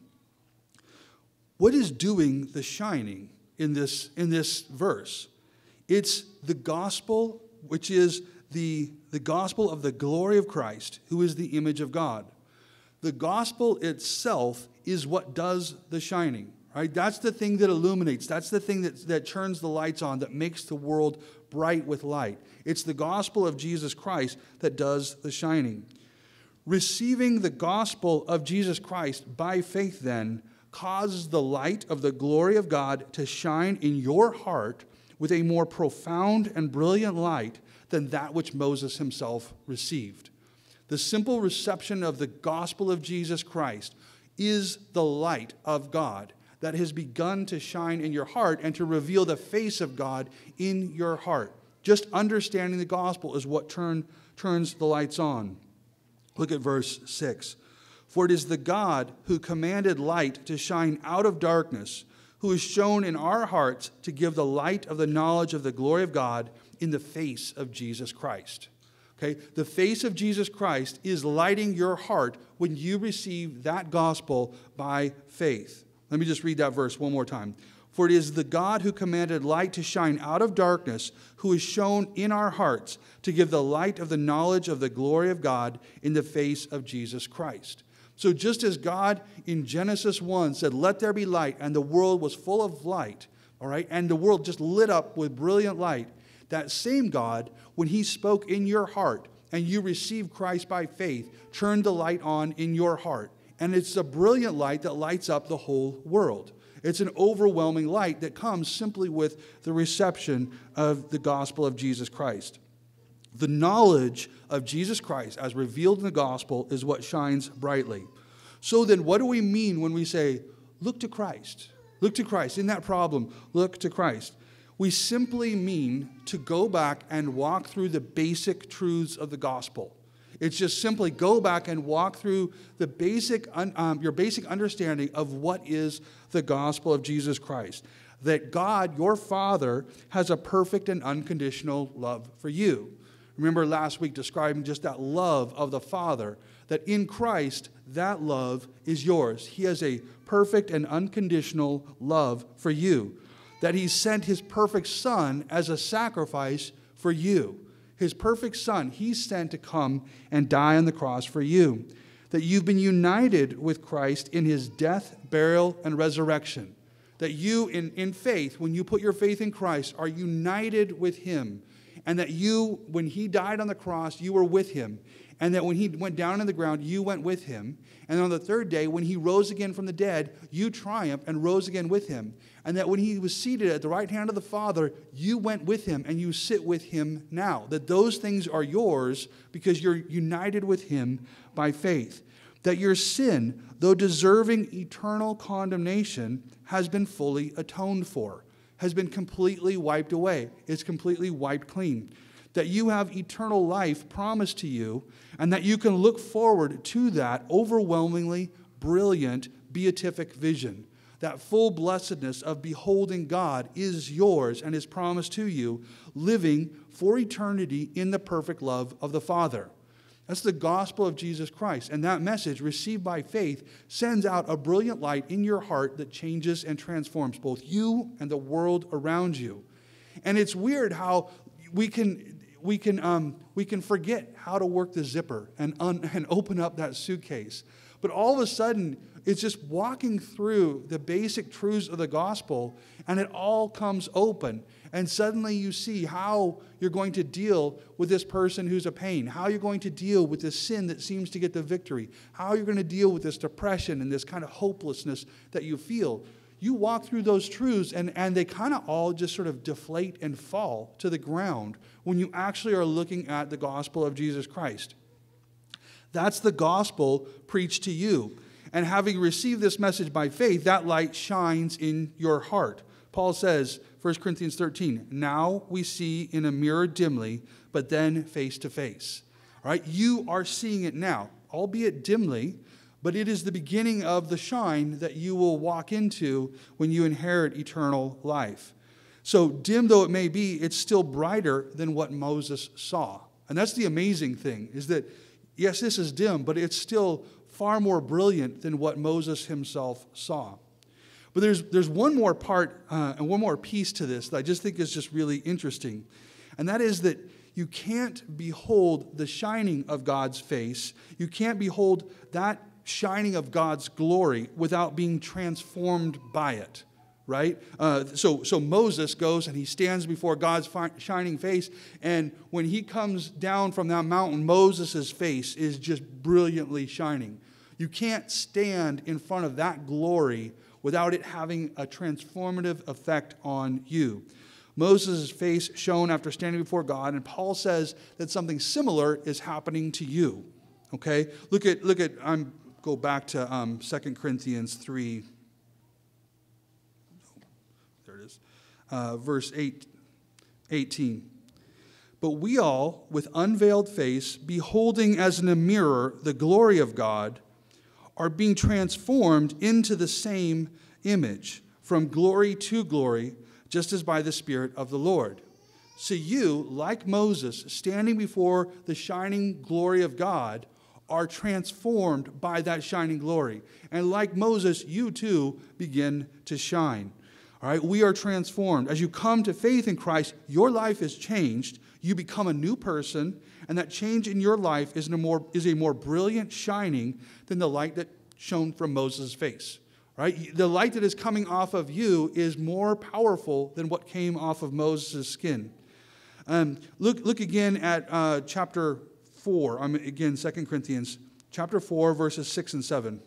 What 1.57 1.73
is 1.73 1.91
doing 1.91 2.45
the 2.45 2.63
shining? 2.63 3.29
In 3.57 3.73
this, 3.73 4.09
in 4.15 4.29
this 4.29 4.61
verse. 4.61 5.27
It's 5.87 6.23
the 6.43 6.53
gospel, 6.53 7.41
which 7.67 7.89
is 7.91 8.21
the, 8.51 8.91
the 9.11 9.19
gospel 9.19 9.69
of 9.69 9.81
the 9.81 9.91
glory 9.91 10.37
of 10.37 10.47
Christ, 10.47 10.99
who 11.07 11.21
is 11.21 11.35
the 11.35 11.57
image 11.57 11.81
of 11.81 11.91
God. 11.91 12.25
The 13.01 13.11
gospel 13.11 13.77
itself 13.77 14.67
is 14.85 15.05
what 15.05 15.33
does 15.33 15.75
the 15.89 15.99
shining, 15.99 16.53
right? 16.75 16.93
That's 16.93 17.19
the 17.19 17.31
thing 17.31 17.57
that 17.57 17.69
illuminates. 17.69 18.25
That's 18.27 18.49
the 18.49 18.59
thing 18.59 18.81
that, 18.81 19.07
that 19.07 19.25
turns 19.25 19.59
the 19.59 19.67
lights 19.67 20.01
on, 20.01 20.19
that 20.19 20.33
makes 20.33 20.63
the 20.63 20.75
world 20.75 21.23
bright 21.49 21.85
with 21.85 22.03
light. 22.03 22.39
It's 22.65 22.83
the 22.83 22.93
gospel 22.93 23.45
of 23.45 23.57
Jesus 23.57 23.93
Christ 23.93 24.37
that 24.59 24.75
does 24.75 25.15
the 25.21 25.31
shining. 25.31 25.85
Receiving 26.65 27.39
the 27.39 27.49
gospel 27.49 28.25
of 28.27 28.43
Jesus 28.43 28.79
Christ 28.79 29.37
by 29.37 29.61
faith, 29.61 30.01
then, 30.01 30.41
causes 30.77 31.29
the 31.29 31.41
light 31.41 31.87
of 31.89 32.03
the 32.03 32.11
glory 32.11 32.55
of 32.55 32.69
God 32.69 33.11
to 33.13 33.25
shine 33.25 33.79
in 33.81 33.95
your 33.95 34.31
heart 34.31 34.85
with 35.17 35.31
a 35.31 35.41
more 35.41 35.65
profound 35.65 36.51
and 36.53 36.71
brilliant 36.71 37.15
light 37.15 37.57
than 37.89 38.11
that 38.11 38.31
which 38.35 38.53
Moses 38.53 38.99
himself 38.99 39.55
received. 39.65 40.29
The 40.89 40.99
simple 40.99 41.41
reception 41.41 42.03
of 42.03 42.19
the 42.19 42.27
gospel 42.27 42.91
of 42.91 43.01
Jesus 43.01 43.41
Christ 43.41 43.95
is 44.37 44.77
the 44.93 45.03
light 45.03 45.55
of 45.65 45.89
God 45.89 46.33
that 46.59 46.75
has 46.75 46.91
begun 46.91 47.47
to 47.47 47.59
shine 47.59 47.99
in 47.99 48.13
your 48.13 48.25
heart 48.25 48.59
and 48.61 48.75
to 48.75 48.85
reveal 48.85 49.25
the 49.25 49.35
face 49.35 49.81
of 49.81 49.95
God 49.95 50.29
in 50.59 50.91
your 50.93 51.15
heart. 51.15 51.55
Just 51.81 52.05
understanding 52.13 52.77
the 52.77 52.85
gospel 52.85 53.35
is 53.35 53.47
what 53.47 53.67
turn, 53.67 54.05
turns 54.35 54.75
the 54.75 54.85
lights 54.85 55.17
on. 55.17 55.57
Look 56.37 56.51
at 56.51 56.59
verse 56.59 56.99
6. 57.07 57.55
For 58.07 58.25
it 58.25 58.31
is 58.31 58.47
the 58.47 58.57
God 58.57 59.11
who 59.23 59.37
commanded 59.37 59.99
light 59.99 60.45
to 60.45 60.57
shine 60.57 60.99
out 61.03 61.25
of 61.25 61.39
darkness, 61.39 62.05
who 62.39 62.51
has 62.51 62.61
shown 62.61 63.03
in 63.03 63.15
our 63.15 63.45
hearts 63.47 63.91
to 64.03 64.11
give 64.11 64.35
the 64.35 64.45
light 64.45 64.85
of 64.85 64.97
the 64.97 65.07
knowledge 65.07 65.53
of 65.53 65.63
the 65.63 65.71
glory 65.71 66.03
of 66.03 66.13
God 66.13 66.49
in 66.79 66.91
the 66.91 66.99
face 66.99 67.51
of 67.51 67.71
Jesus 67.71 68.11
Christ. 68.11 68.69
Okay? 69.17 69.39
The 69.55 69.65
face 69.65 70.03
of 70.03 70.15
Jesus 70.15 70.47
Christ 70.47 70.99
is 71.03 71.25
lighting 71.25 71.73
your 71.73 71.95
heart 71.95 72.37
when 72.57 72.75
you 72.75 72.97
receive 72.97 73.63
that 73.63 73.89
gospel 73.89 74.53
by 74.75 75.13
faith. 75.27 75.85
Let 76.09 76.19
me 76.19 76.25
just 76.25 76.43
read 76.43 76.59
that 76.59 76.73
verse 76.73 76.99
one 76.99 77.11
more 77.11 77.25
time. 77.25 77.55
For 77.91 78.05
it 78.05 78.11
is 78.11 78.33
the 78.33 78.43
God 78.43 78.83
who 78.83 78.91
commanded 78.91 79.43
light 79.43 79.73
to 79.73 79.81
shine 79.81 80.19
out 80.21 80.43
of 80.43 80.53
darkness, 80.53 81.11
who 81.37 81.53
is 81.53 81.63
shown 81.63 82.11
in 82.15 82.31
our 82.31 82.51
hearts 82.51 82.99
to 83.23 83.31
give 83.31 83.49
the 83.49 83.63
light 83.63 83.97
of 83.97 84.09
the 84.09 84.17
knowledge 84.17 84.67
of 84.67 84.79
the 84.79 84.89
glory 84.89 85.31
of 85.31 85.41
God 85.41 85.79
in 86.03 86.13
the 86.13 86.21
face 86.21 86.67
of 86.67 86.85
Jesus 86.85 87.25
Christ. 87.25 87.81
So, 88.17 88.33
just 88.33 88.63
as 88.63 88.77
God 88.77 89.21
in 89.45 89.65
Genesis 89.65 90.21
1 90.21 90.55
said, 90.55 90.73
Let 90.73 90.99
there 90.99 91.13
be 91.13 91.25
light, 91.25 91.55
and 91.59 91.75
the 91.75 91.81
world 91.81 92.19
was 92.19 92.33
full 92.33 92.63
of 92.63 92.85
light, 92.85 93.27
all 93.61 93.67
right, 93.67 93.87
and 93.91 94.09
the 94.09 94.15
world 94.15 94.43
just 94.43 94.59
lit 94.59 94.89
up 94.89 95.15
with 95.15 95.35
brilliant 95.35 95.79
light, 95.79 96.09
that 96.49 96.71
same 96.71 97.09
God, 97.09 97.51
when 97.75 97.87
He 97.87 98.03
spoke 98.03 98.49
in 98.49 98.65
your 98.65 98.87
heart 98.87 99.27
and 99.51 99.63
you 99.63 99.81
received 99.81 100.33
Christ 100.33 100.67
by 100.67 100.87
faith, 100.87 101.31
turned 101.53 101.83
the 101.83 101.93
light 101.93 102.21
on 102.23 102.53
in 102.57 102.73
your 102.73 102.97
heart. 102.97 103.31
And 103.59 103.75
it's 103.75 103.95
a 103.95 104.03
brilliant 104.03 104.55
light 104.55 104.81
that 104.81 104.93
lights 104.93 105.29
up 105.29 105.47
the 105.47 105.57
whole 105.57 106.01
world. 106.03 106.51
It's 106.83 106.99
an 106.99 107.09
overwhelming 107.17 107.87
light 107.87 108.21
that 108.21 108.35
comes 108.35 108.67
simply 108.69 109.09
with 109.09 109.63
the 109.63 109.73
reception 109.73 110.57
of 110.75 111.09
the 111.09 111.19
gospel 111.19 111.65
of 111.65 111.75
Jesus 111.75 112.09
Christ. 112.09 112.59
The 113.35 113.47
knowledge 113.47 114.29
of 114.49 114.65
Jesus 114.65 114.99
Christ, 114.99 115.37
as 115.37 115.53
revealed 115.53 115.99
in 115.99 116.03
the 116.03 116.11
gospel, 116.11 116.67
is 116.71 116.83
what 116.83 117.03
shines 117.03 117.49
brightly. 117.49 118.05
So 118.61 118.85
then, 118.85 119.03
what 119.03 119.19
do 119.19 119.25
we 119.25 119.41
mean 119.41 119.81
when 119.81 119.93
we 119.93 120.05
say, 120.05 120.41
look 120.81 120.99
to 121.01 121.07
Christ? 121.07 121.69
Look 122.01 122.15
to 122.15 122.23
Christ. 122.23 122.57
In 122.57 122.67
that 122.67 122.83
problem, 122.83 123.33
look 123.53 123.77
to 123.79 123.89
Christ. 123.89 124.33
We 124.77 124.91
simply 124.91 125.55
mean 125.55 126.09
to 126.25 126.37
go 126.37 126.69
back 126.69 127.03
and 127.09 127.35
walk 127.35 127.67
through 127.67 127.89
the 127.89 127.99
basic 127.99 128.69
truths 128.69 129.17
of 129.17 129.29
the 129.29 129.37
gospel. 129.37 129.95
It's 130.39 130.57
just 130.57 130.81
simply 130.81 131.09
go 131.09 131.41
back 131.41 131.67
and 131.67 131.85
walk 131.85 132.17
through 132.17 132.53
the 132.77 132.85
basic, 132.85 133.47
um, 133.55 133.99
your 134.01 134.11
basic 134.11 134.45
understanding 134.45 135.09
of 135.15 135.33
what 135.33 135.67
is 135.67 136.01
the 136.31 136.43
gospel 136.43 136.93
of 136.93 137.01
Jesus 137.01 137.39
Christ. 137.39 137.85
That 138.21 138.51
God, 138.51 138.97
your 138.97 139.15
Father, 139.15 139.85
has 140.09 140.29
a 140.29 140.37
perfect 140.37 140.89
and 140.89 141.03
unconditional 141.03 141.91
love 141.95 142.29
for 142.37 142.49
you 142.49 142.96
Remember 143.37 143.65
last 143.65 144.01
week 144.01 144.13
describing 144.13 144.63
just 144.63 144.81
that 144.83 144.99
love 144.99 145.53
of 145.53 145.71
the 145.71 145.79
Father, 145.79 146.37
that 146.67 146.87
in 146.87 147.05
Christ, 147.05 147.69
that 147.87 148.21
love 148.21 148.67
is 148.85 149.05
yours. 149.05 149.45
He 149.45 149.63
has 149.63 149.83
a 149.83 149.99
perfect 150.25 150.71
and 150.71 150.85
unconditional 150.87 151.85
love 151.99 152.45
for 152.55 152.71
you, 152.71 153.17
that 153.61 153.75
He 153.75 153.87
sent 153.87 154.25
His 154.25 154.41
perfect 154.41 154.87
Son 154.87 155.45
as 155.49 155.69
a 155.69 155.77
sacrifice 155.77 156.71
for 156.95 157.11
you. 157.11 157.59
His 157.95 158.13
perfect 158.13 158.57
Son, 158.57 158.89
He 158.89 159.13
sent 159.13 159.51
to 159.51 159.57
come 159.57 160.05
and 160.31 160.49
die 160.49 160.75
on 160.75 160.85
the 160.85 160.91
cross 160.91 161.25
for 161.25 161.41
you. 161.41 161.85
That 162.31 162.43
you've 162.43 162.65
been 162.65 162.79
united 162.79 163.57
with 163.57 163.81
Christ 163.81 164.29
in 164.29 164.45
His 164.45 164.67
death, 164.67 165.15
burial, 165.29 165.77
and 165.83 165.97
resurrection. 165.97 166.75
That 167.19 167.31
you, 167.31 167.67
in, 167.67 167.91
in 167.95 168.13
faith, 168.13 168.59
when 168.59 168.73
you 168.73 168.83
put 168.83 169.01
your 169.01 169.13
faith 169.13 169.41
in 169.41 169.51
Christ, 169.51 169.95
are 169.97 170.07
united 170.07 170.99
with 170.99 171.19
Him 171.19 171.61
and 172.07 172.17
that 172.17 172.29
you, 172.29 172.79
when 172.87 173.05
he 173.05 173.27
died 173.27 173.59
on 173.59 173.67
the 173.67 173.75
cross, 173.75 174.21
you 174.21 174.31
were 174.31 174.43
with 174.43 174.71
him, 174.71 174.97
and 175.41 175.53
that 175.53 175.65
when 175.65 175.75
he 175.75 175.89
went 175.89 176.15
down 176.15 176.39
in 176.39 176.47
the 176.47 176.53
ground, 176.53 176.81
you 176.81 177.03
went 177.03 177.21
with 177.21 177.43
him. 177.43 177.77
And 178.07 178.19
on 178.21 178.29
the 178.29 178.39
third 178.39 178.69
day, 178.69 178.87
when 178.87 179.03
he 179.03 179.17
rose 179.17 179.51
again 179.51 179.73
from 179.73 179.85
the 179.85 179.93
dead, 179.93 180.33
you 180.49 180.69
triumphed 180.69 181.27
and 181.27 181.43
rose 181.43 181.67
again 181.67 181.89
with 181.89 182.07
him. 182.07 182.33
And 182.63 182.77
that 182.77 182.87
when 182.87 182.99
he 182.99 183.19
was 183.19 183.35
seated 183.35 183.67
at 183.67 183.81
the 183.81 183.89
right 183.89 184.09
hand 184.09 184.29
of 184.29 184.35
the 184.35 184.41
Father, 184.41 184.93
you 185.13 185.37
went 185.37 185.65
with 185.65 185.85
him 185.85 186.05
and 186.07 186.19
you 186.19 186.31
sit 186.31 186.63
with 186.63 186.85
him 186.85 187.27
now. 187.29 187.65
That 187.69 187.87
those 187.87 188.17
things 188.17 188.47
are 188.47 188.63
yours 188.63 189.27
because 189.51 189.83
you're 189.83 189.97
united 189.97 190.63
with 190.63 190.85
him 190.85 191.27
by 191.53 191.73
faith. 191.73 192.23
That 192.63 192.77
your 192.77 192.95
sin, 192.95 193.61
though 193.79 193.93
deserving 193.93 194.73
eternal 194.73 195.35
condemnation, 195.35 196.41
has 196.63 196.87
been 196.87 197.05
fully 197.05 197.53
atoned 197.57 198.07
for 198.07 198.43
has 198.77 198.93
been 198.93 199.07
completely 199.07 199.77
wiped 199.77 200.13
away. 200.13 200.49
It's 200.67 200.83
completely 200.83 201.29
wiped 201.29 201.67
clean. 201.67 202.13
That 202.53 202.67
you 202.67 202.89
have 202.89 203.15
eternal 203.15 203.67
life 203.67 204.09
promised 204.09 204.57
to 204.59 204.67
you, 204.67 205.03
and 205.37 205.53
that 205.53 205.63
you 205.63 205.77
can 205.77 205.95
look 205.95 206.19
forward 206.19 206.83
to 206.85 207.09
that 207.11 207.45
overwhelmingly 207.51 208.51
brilliant 208.79 209.49
beatific 209.71 210.33
vision. 210.33 210.85
That 211.19 211.41
full 211.41 211.71
blessedness 211.71 212.41
of 212.41 212.61
beholding 212.61 213.27
God 213.27 213.69
is 213.75 214.11
yours 214.11 214.61
and 214.61 214.75
is 214.75 214.85
promised 214.85 215.33
to 215.33 215.45
you, 215.45 215.83
living 216.13 216.75
for 216.89 217.17
eternity 217.17 217.89
in 217.95 218.11
the 218.11 218.19
perfect 218.19 218.61
love 218.61 218.95
of 219.01 219.11
the 219.11 219.21
Father. 219.21 219.69
That's 220.27 220.41
the 220.41 220.51
gospel 220.51 221.07
of 221.07 221.15
Jesus 221.15 221.49
Christ. 221.49 221.89
And 221.89 222.03
that 222.03 222.21
message, 222.21 222.59
received 222.59 223.03
by 223.03 223.21
faith, 223.21 223.67
sends 223.87 224.25
out 224.25 224.45
a 224.49 224.57
brilliant 224.57 224.99
light 224.99 225.25
in 225.29 225.43
your 225.43 225.61
heart 225.61 225.97
that 225.97 226.11
changes 226.11 226.65
and 226.65 226.77
transforms 226.77 227.39
both 227.39 227.61
you 227.63 228.11
and 228.19 228.29
the 228.29 228.37
world 228.37 228.87
around 228.91 229.37
you. 229.37 229.63
And 230.25 230.37
it's 230.37 230.55
weird 230.55 230.91
how 230.91 231.29
we 231.71 231.87
can, 231.87 232.39
we 232.61 232.77
can, 232.77 233.01
um, 233.03 233.37
we 233.55 233.63
can 233.63 233.81
forget 233.81 234.33
how 234.35 234.59
to 234.59 234.65
work 234.65 234.91
the 234.91 235.03
zipper 235.03 235.49
and, 235.57 235.73
un, 235.79 236.09
and 236.13 236.25
open 236.29 236.59
up 236.59 236.75
that 236.77 236.95
suitcase. 236.95 237.63
But 238.01 238.11
all 238.11 238.35
of 238.35 238.39
a 238.41 238.47
sudden, 238.47 238.97
it's 239.25 239.41
just 239.41 239.63
walking 239.63 240.19
through 240.19 240.85
the 240.87 240.99
basic 240.99 241.51
truths 241.51 241.87
of 241.87 241.97
the 241.97 242.07
gospel, 242.07 242.77
and 243.07 243.19
it 243.19 243.29
all 243.31 243.67
comes 243.67 244.07
open. 244.13 244.63
And 244.93 245.09
suddenly 245.09 245.55
you 245.55 245.71
see 245.71 246.05
how 246.05 246.61
you're 246.79 246.89
going 246.89 247.11
to 247.13 247.23
deal 247.23 247.79
with 247.97 248.09
this 248.09 248.23
person 248.23 248.67
who's 248.67 248.85
a 248.85 248.91
pain, 248.91 249.27
how 249.27 249.47
you're 249.47 249.59
going 249.59 249.79
to 249.81 249.89
deal 249.89 250.25
with 250.25 250.41
this 250.41 250.57
sin 250.57 250.87
that 250.87 251.01
seems 251.01 251.29
to 251.31 251.39
get 251.39 251.53
the 251.53 251.61
victory, 251.61 252.09
how 252.31 252.53
you're 252.53 252.65
going 252.65 252.77
to 252.77 252.83
deal 252.83 253.09
with 253.09 253.23
this 253.23 253.37
depression 253.37 254.01
and 254.01 254.11
this 254.11 254.23
kind 254.23 254.43
of 254.43 254.49
hopelessness 254.49 255.25
that 255.51 255.63
you 255.63 255.77
feel. 255.77 256.23
You 256.59 256.73
walk 256.73 257.05
through 257.05 257.21
those 257.21 257.47
truths, 257.47 257.93
and, 257.93 258.11
and 258.15 258.35
they 258.35 258.45
kind 258.45 258.73
of 258.73 258.87
all 258.89 259.13
just 259.13 259.35
sort 259.35 259.47
of 259.47 259.63
deflate 259.63 260.17
and 260.21 260.37
fall 260.37 260.95
to 260.97 261.09
the 261.09 261.19
ground 261.19 261.77
when 262.03 262.17
you 262.17 262.31
actually 262.33 262.73
are 262.73 262.85
looking 262.85 263.27
at 263.27 263.49
the 263.49 263.57
gospel 263.57 264.03
of 264.03 264.15
Jesus 264.15 264.47
Christ. 264.47 264.95
That's 266.13 266.39
the 266.39 266.51
gospel 266.51 267.27
preached 267.45 267.83
to 267.83 267.91
you. 267.91 268.37
And 268.73 268.85
having 268.85 269.19
received 269.19 269.61
this 269.61 269.79
message 269.79 270.11
by 270.11 270.29
faith, 270.29 270.63
that 270.63 270.87
light 270.87 271.15
shines 271.15 271.77
in 271.77 272.13
your 272.17 272.39
heart. 272.39 272.81
Paul 273.11 273.33
says, 273.33 273.79
1 274.07 274.15
Corinthians 274.15 274.55
13, 274.55 275.07
now 275.11 275.63
we 275.67 275.83
see 275.83 276.29
in 276.31 276.45
a 276.45 276.51
mirror 276.51 276.87
dimly, 276.87 277.41
but 277.73 277.89
then 277.89 278.23
face 278.23 278.57
to 278.57 278.69
face. 278.69 279.21
All 279.65 279.69
right, 279.71 279.85
you 279.85 280.23
are 280.29 280.45
seeing 280.45 280.85
it 280.85 280.95
now, 280.95 281.29
albeit 281.51 282.05
dimly, 282.05 282.55
but 283.03 283.17
it 283.17 283.27
is 283.27 283.43
the 283.43 283.51
beginning 283.51 284.05
of 284.05 284.29
the 284.29 284.37
shine 284.37 284.99
that 284.99 285.17
you 285.17 285.35
will 285.35 285.57
walk 285.59 285.91
into 285.91 286.53
when 286.77 286.89
you 286.89 287.03
inherit 287.03 287.57
eternal 287.57 288.17
life. 288.23 288.73
So, 289.23 289.49
dim 289.49 289.89
though 289.89 290.05
it 290.05 290.09
may 290.09 290.29
be, 290.29 290.53
it's 290.53 290.77
still 290.77 291.03
brighter 291.03 291.65
than 291.75 291.93
what 291.93 292.13
Moses 292.13 292.69
saw. 292.77 293.19
And 293.49 293.57
that's 293.57 293.73
the 293.73 293.83
amazing 293.83 294.35
thing, 294.35 294.69
is 294.71 294.87
that, 294.87 295.03
yes, 295.57 295.81
this 295.81 295.97
is 295.97 296.13
dim, 296.13 296.43
but 296.43 296.57
it's 296.57 296.77
still 296.77 297.25
far 297.49 297.81
more 297.81 297.99
brilliant 297.99 298.61
than 298.61 298.77
what 298.77 298.97
Moses 298.97 299.47
himself 299.47 300.05
saw. 300.13 300.59
But 301.33 301.41
there's, 301.41 301.63
there's 301.63 301.89
one 301.89 302.15
more 302.15 302.33
part 302.33 302.83
uh, 302.89 303.15
and 303.17 303.27
one 303.27 303.39
more 303.39 303.57
piece 303.57 303.91
to 303.93 304.05
this 304.05 304.29
that 304.29 304.37
I 304.37 304.41
just 304.41 304.61
think 304.61 304.79
is 304.79 304.91
just 304.91 305.11
really 305.11 305.37
interesting. 305.37 306.05
And 306.57 306.67
that 306.69 306.81
is 306.81 307.01
that 307.01 307.19
you 307.53 307.67
can't 307.67 308.37
behold 308.37 309.17
the 309.17 309.27
shining 309.27 309.85
of 309.87 310.03
God's 310.03 310.39
face. 310.39 310.93
You 311.17 311.27
can't 311.27 311.59
behold 311.59 312.11
that 312.31 312.63
shining 312.83 313.35
of 313.35 313.51
God's 313.51 313.89
glory 313.89 314.49
without 314.55 314.95
being 314.95 315.19
transformed 315.19 316.19
by 316.33 316.53
it 316.53 316.83
right? 317.27 317.61
Uh, 317.77 318.05
so, 318.05 318.41
so 318.43 318.59
Moses 318.59 319.13
goes 319.13 319.47
and 319.47 319.55
he 319.55 319.65
stands 319.65 320.05
before 320.05 320.35
God's 320.35 320.65
fi- 320.65 320.91
shining 320.97 321.37
face, 321.37 321.69
and 322.01 322.31
when 322.49 322.65
he 322.65 322.81
comes 322.81 323.29
down 323.29 323.73
from 323.73 323.89
that 323.89 324.03
mountain, 324.03 324.45
Moses' 324.45 325.11
face 325.11 325.55
is 325.55 325.77
just 325.77 326.01
brilliantly 326.23 326.87
shining. 326.87 327.39
You 327.77 327.89
can't 327.89 328.31
stand 328.31 329.03
in 329.05 329.19
front 329.19 329.45
of 329.45 329.57
that 329.57 329.85
glory 329.85 330.53
without 330.87 331.13
it 331.13 331.21
having 331.21 331.69
a 331.75 331.85
transformative 331.85 332.87
effect 332.87 333.35
on 333.43 333.83
you. 333.87 334.23
Moses' 334.77 335.29
face 335.29 335.69
shone 335.77 336.09
after 336.09 336.31
standing 336.31 336.63
before 336.63 336.81
God, 336.81 337.13
and 337.13 337.25
Paul 337.25 337.55
says 337.55 337.93
that 338.15 338.31
something 338.31 338.57
similar 338.57 339.19
is 339.25 339.41
happening 339.41 339.91
to 339.91 340.05
you. 340.05 340.45
Okay? 340.93 341.27
Look 341.51 341.65
at, 341.65 341.83
look 341.83 341.99
at, 341.99 342.13
I'm 342.23 342.53
go 342.81 342.95
back 342.95 343.27
to 343.27 343.53
um, 343.53 343.79
2 343.79 343.99
Corinthians 344.13 344.75
3. 344.75 345.25
There 348.05 348.15
it 348.15 348.23
is. 348.23 348.39
Uh, 348.89 349.17
verse 349.17 349.51
8, 349.53 349.85
18. 350.71 351.29
But 352.21 352.29
we 352.29 352.57
all, 352.57 353.07
with 353.11 353.27
unveiled 353.35 353.89
face, 353.89 354.37
beholding 354.37 355.19
as 355.19 355.37
in 355.37 355.49
a 355.49 355.55
mirror 355.57 356.15
the 356.23 356.31
glory 356.31 356.79
of 356.79 356.95
God, 356.95 357.41
are 358.17 358.29
being 358.29 358.55
transformed 358.55 359.55
into 359.61 359.95
the 359.95 360.07
same 360.07 360.69
image, 361.03 361.63
from 361.81 362.07
glory 362.07 362.55
to 362.55 362.83
glory, 362.83 363.35
just 363.69 363.93
as 363.93 364.03
by 364.03 364.21
the 364.21 364.31
Spirit 364.31 364.71
of 364.75 364.89
the 364.89 364.99
Lord. 364.99 365.41
So 365.97 366.13
you, 366.13 366.67
like 366.69 367.07
Moses, 367.07 367.65
standing 367.67 368.17
before 368.17 368.69
the 368.85 368.95
shining 368.95 369.61
glory 369.61 370.03
of 370.03 370.17
God, 370.17 370.65
are 371.09 371.25
transformed 371.25 372.39
by 372.41 372.61
that 372.61 372.83
shining 372.83 373.17
glory. 373.17 373.61
And 373.91 374.11
like 374.11 374.35
Moses, 374.35 374.85
you 374.85 375.09
too 375.09 375.59
begin 375.77 376.27
to 376.45 376.57
shine. 376.57 377.13
All 377.61 377.69
right, 377.69 377.83
we 377.83 378.03
are 378.03 378.13
transformed. 378.13 378.89
As 378.89 379.01
you 379.01 379.09
come 379.09 379.41
to 379.43 379.53
faith 379.53 379.87
in 379.87 379.95
Christ, 379.95 380.35
your 380.47 380.69
life 380.69 381.01
is 381.01 381.15
changed. 381.15 381.79
You 382.01 382.13
become 382.13 382.47
a 382.47 382.53
new 382.53 382.75
person, 382.75 383.39
and 383.67 383.77
that 383.77 383.89
change 383.89 384.27
in 384.27 384.39
your 384.39 384.57
life 384.57 384.95
is 384.95 385.07
a 385.07 385.17
more, 385.17 385.45
is 385.53 385.67
a 385.67 385.73
more 385.73 385.93
brilliant 385.93 386.51
shining 386.51 387.19
than 387.47 387.59
the 387.59 387.67
light 387.67 387.95
that 387.95 388.07
shone 388.37 388.71
from 388.71 388.93
Moses' 388.93 389.33
face. 389.33 389.79
Right? 390.15 390.55
The 390.55 390.67
light 390.67 390.93
that 390.93 391.03
is 391.03 391.13
coming 391.13 391.47
off 391.47 391.75
of 391.75 391.91
you 391.91 392.31
is 392.33 392.57
more 392.57 392.95
powerful 392.95 393.71
than 393.75 393.87
what 393.87 394.07
came 394.07 394.35
off 394.35 394.63
of 394.63 394.73
Moses' 394.73 395.29
skin. 395.29 395.71
Um, 396.47 396.79
look, 396.97 397.23
look 397.23 397.39
again 397.39 397.77
at 397.77 398.07
uh, 398.09 398.41
chapter 398.41 398.99
4, 399.41 399.83
um, 399.83 399.95
again, 399.95 400.35
2 400.35 400.51
Corinthians, 400.65 401.19
chapter 401.51 401.79
4, 401.79 402.13
verses 402.13 402.47
6 402.47 402.73
and 402.73 402.85
7. 402.85 403.21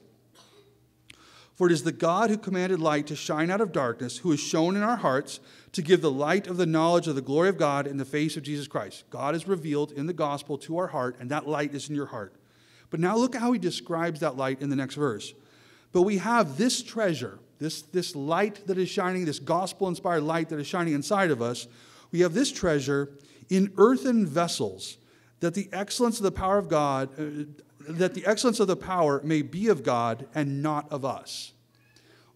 For 1.55 1.67
it 1.67 1.73
is 1.73 1.83
the 1.83 1.93
God 1.93 2.31
who 2.31 2.39
commanded 2.39 2.81
light 2.81 3.07
to 3.09 3.15
shine 3.15 3.51
out 3.51 3.61
of 3.61 3.71
darkness, 3.71 4.17
who 4.17 4.31
has 4.31 4.41
shown 4.41 4.77
in 4.77 4.83
our 4.83 4.97
hearts 4.97 5.41
to 5.73 5.83
give 5.83 6.01
the 6.01 6.11
light 6.11 6.47
of 6.47 6.57
the 6.57 6.67
knowledge 6.67 7.07
of 7.07 7.15
the 7.15 7.21
glory 7.23 7.49
of 7.49 7.57
God 7.59 7.87
in 7.87 7.97
the 7.97 8.05
face 8.05 8.37
of 8.37 8.43
Jesus 8.43 8.67
Christ. 8.67 9.05
God 9.11 9.35
is 9.35 9.47
revealed 9.47 9.93
in 9.93 10.07
the 10.07 10.13
gospel 10.13 10.59
to 10.59 10.79
our 10.79 10.89
heart, 10.89 11.17
and 11.21 11.31
that 11.31 11.47
light 11.47 11.75
is 11.75 11.89
in 11.89 11.95
your 11.95 12.07
heart. 12.07 12.35
But 12.91 13.01
now 13.01 13.17
look 13.17 13.37
how 13.37 13.53
he 13.53 13.59
describes 13.59 14.21
that 14.21 14.37
light 14.37 14.61
in 14.61 14.69
the 14.69 14.77
next 14.77 14.97
verse. 14.97 15.33
But 15.93 16.03
we 16.03 16.19
have 16.19 16.57
this 16.57 16.83
treasure, 16.83 17.39
this, 17.59 17.83
this 17.83 18.17
light 18.17 18.67
that 18.67 18.79
is 18.79 18.89
shining, 18.89 19.25
this 19.25 19.39
gospel 19.39 19.89
inspired 19.89 20.23
light 20.23 20.49
that 20.49 20.59
is 20.59 20.67
shining 20.67 20.95
inside 20.95 21.31
of 21.31 21.41
us. 21.41 21.69
We 22.11 22.21
have 22.21 22.35
this 22.35 22.51
treasure 22.51 23.11
in 23.49 23.73
earthen 23.77 24.27
vessels, 24.27 24.99
that 25.41 25.55
the 25.55 25.69
excellence 25.73 26.19
of 26.19 26.25
the 26.25 26.33
power 26.33 26.59
of 26.59 26.69
God, 26.69 27.09
uh, 27.19 27.45
that 27.89 28.15
the 28.15 28.27
excellence 28.27 28.61
of 28.61 28.67
the 28.67 28.77
power 28.77 29.21
may 29.25 29.43
be 29.43 29.69
of 29.69 29.83
God 29.83 30.27
and 30.35 30.63
not 30.63 30.91
of 30.93 31.05
us. 31.05 31.53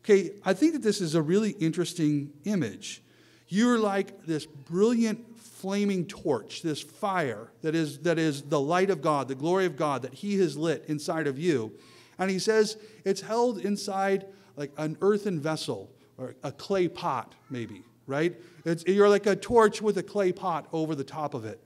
Okay, 0.04 0.32
I 0.44 0.52
think 0.52 0.72
that 0.74 0.82
this 0.82 1.00
is 1.00 1.14
a 1.14 1.22
really 1.22 1.50
interesting 1.52 2.32
image. 2.44 3.02
You're 3.48 3.78
like 3.78 4.24
this 4.26 4.46
brilliant 4.46 5.38
flaming 5.38 6.06
torch, 6.06 6.62
this 6.62 6.80
fire 6.80 7.50
that 7.62 7.74
is, 7.74 7.98
that 8.00 8.18
is 8.18 8.42
the 8.42 8.60
light 8.60 8.90
of 8.90 9.00
God, 9.00 9.28
the 9.28 9.34
glory 9.34 9.66
of 9.66 9.76
God 9.76 10.02
that 10.02 10.14
He 10.14 10.38
has 10.38 10.56
lit 10.56 10.84
inside 10.88 11.26
of 11.26 11.38
you. 11.38 11.72
And 12.18 12.30
He 12.30 12.38
says 12.38 12.76
it's 13.04 13.20
held 13.20 13.58
inside 13.58 14.26
like 14.56 14.72
an 14.76 14.96
earthen 15.00 15.40
vessel 15.40 15.90
or 16.18 16.36
a 16.42 16.52
clay 16.52 16.88
pot, 16.88 17.34
maybe, 17.50 17.82
right? 18.06 18.40
It's, 18.64 18.84
you're 18.86 19.08
like 19.08 19.26
a 19.26 19.36
torch 19.36 19.82
with 19.82 19.96
a 19.98 20.02
clay 20.02 20.32
pot 20.32 20.68
over 20.72 20.94
the 20.94 21.04
top 21.04 21.34
of 21.34 21.44
it. 21.44 21.62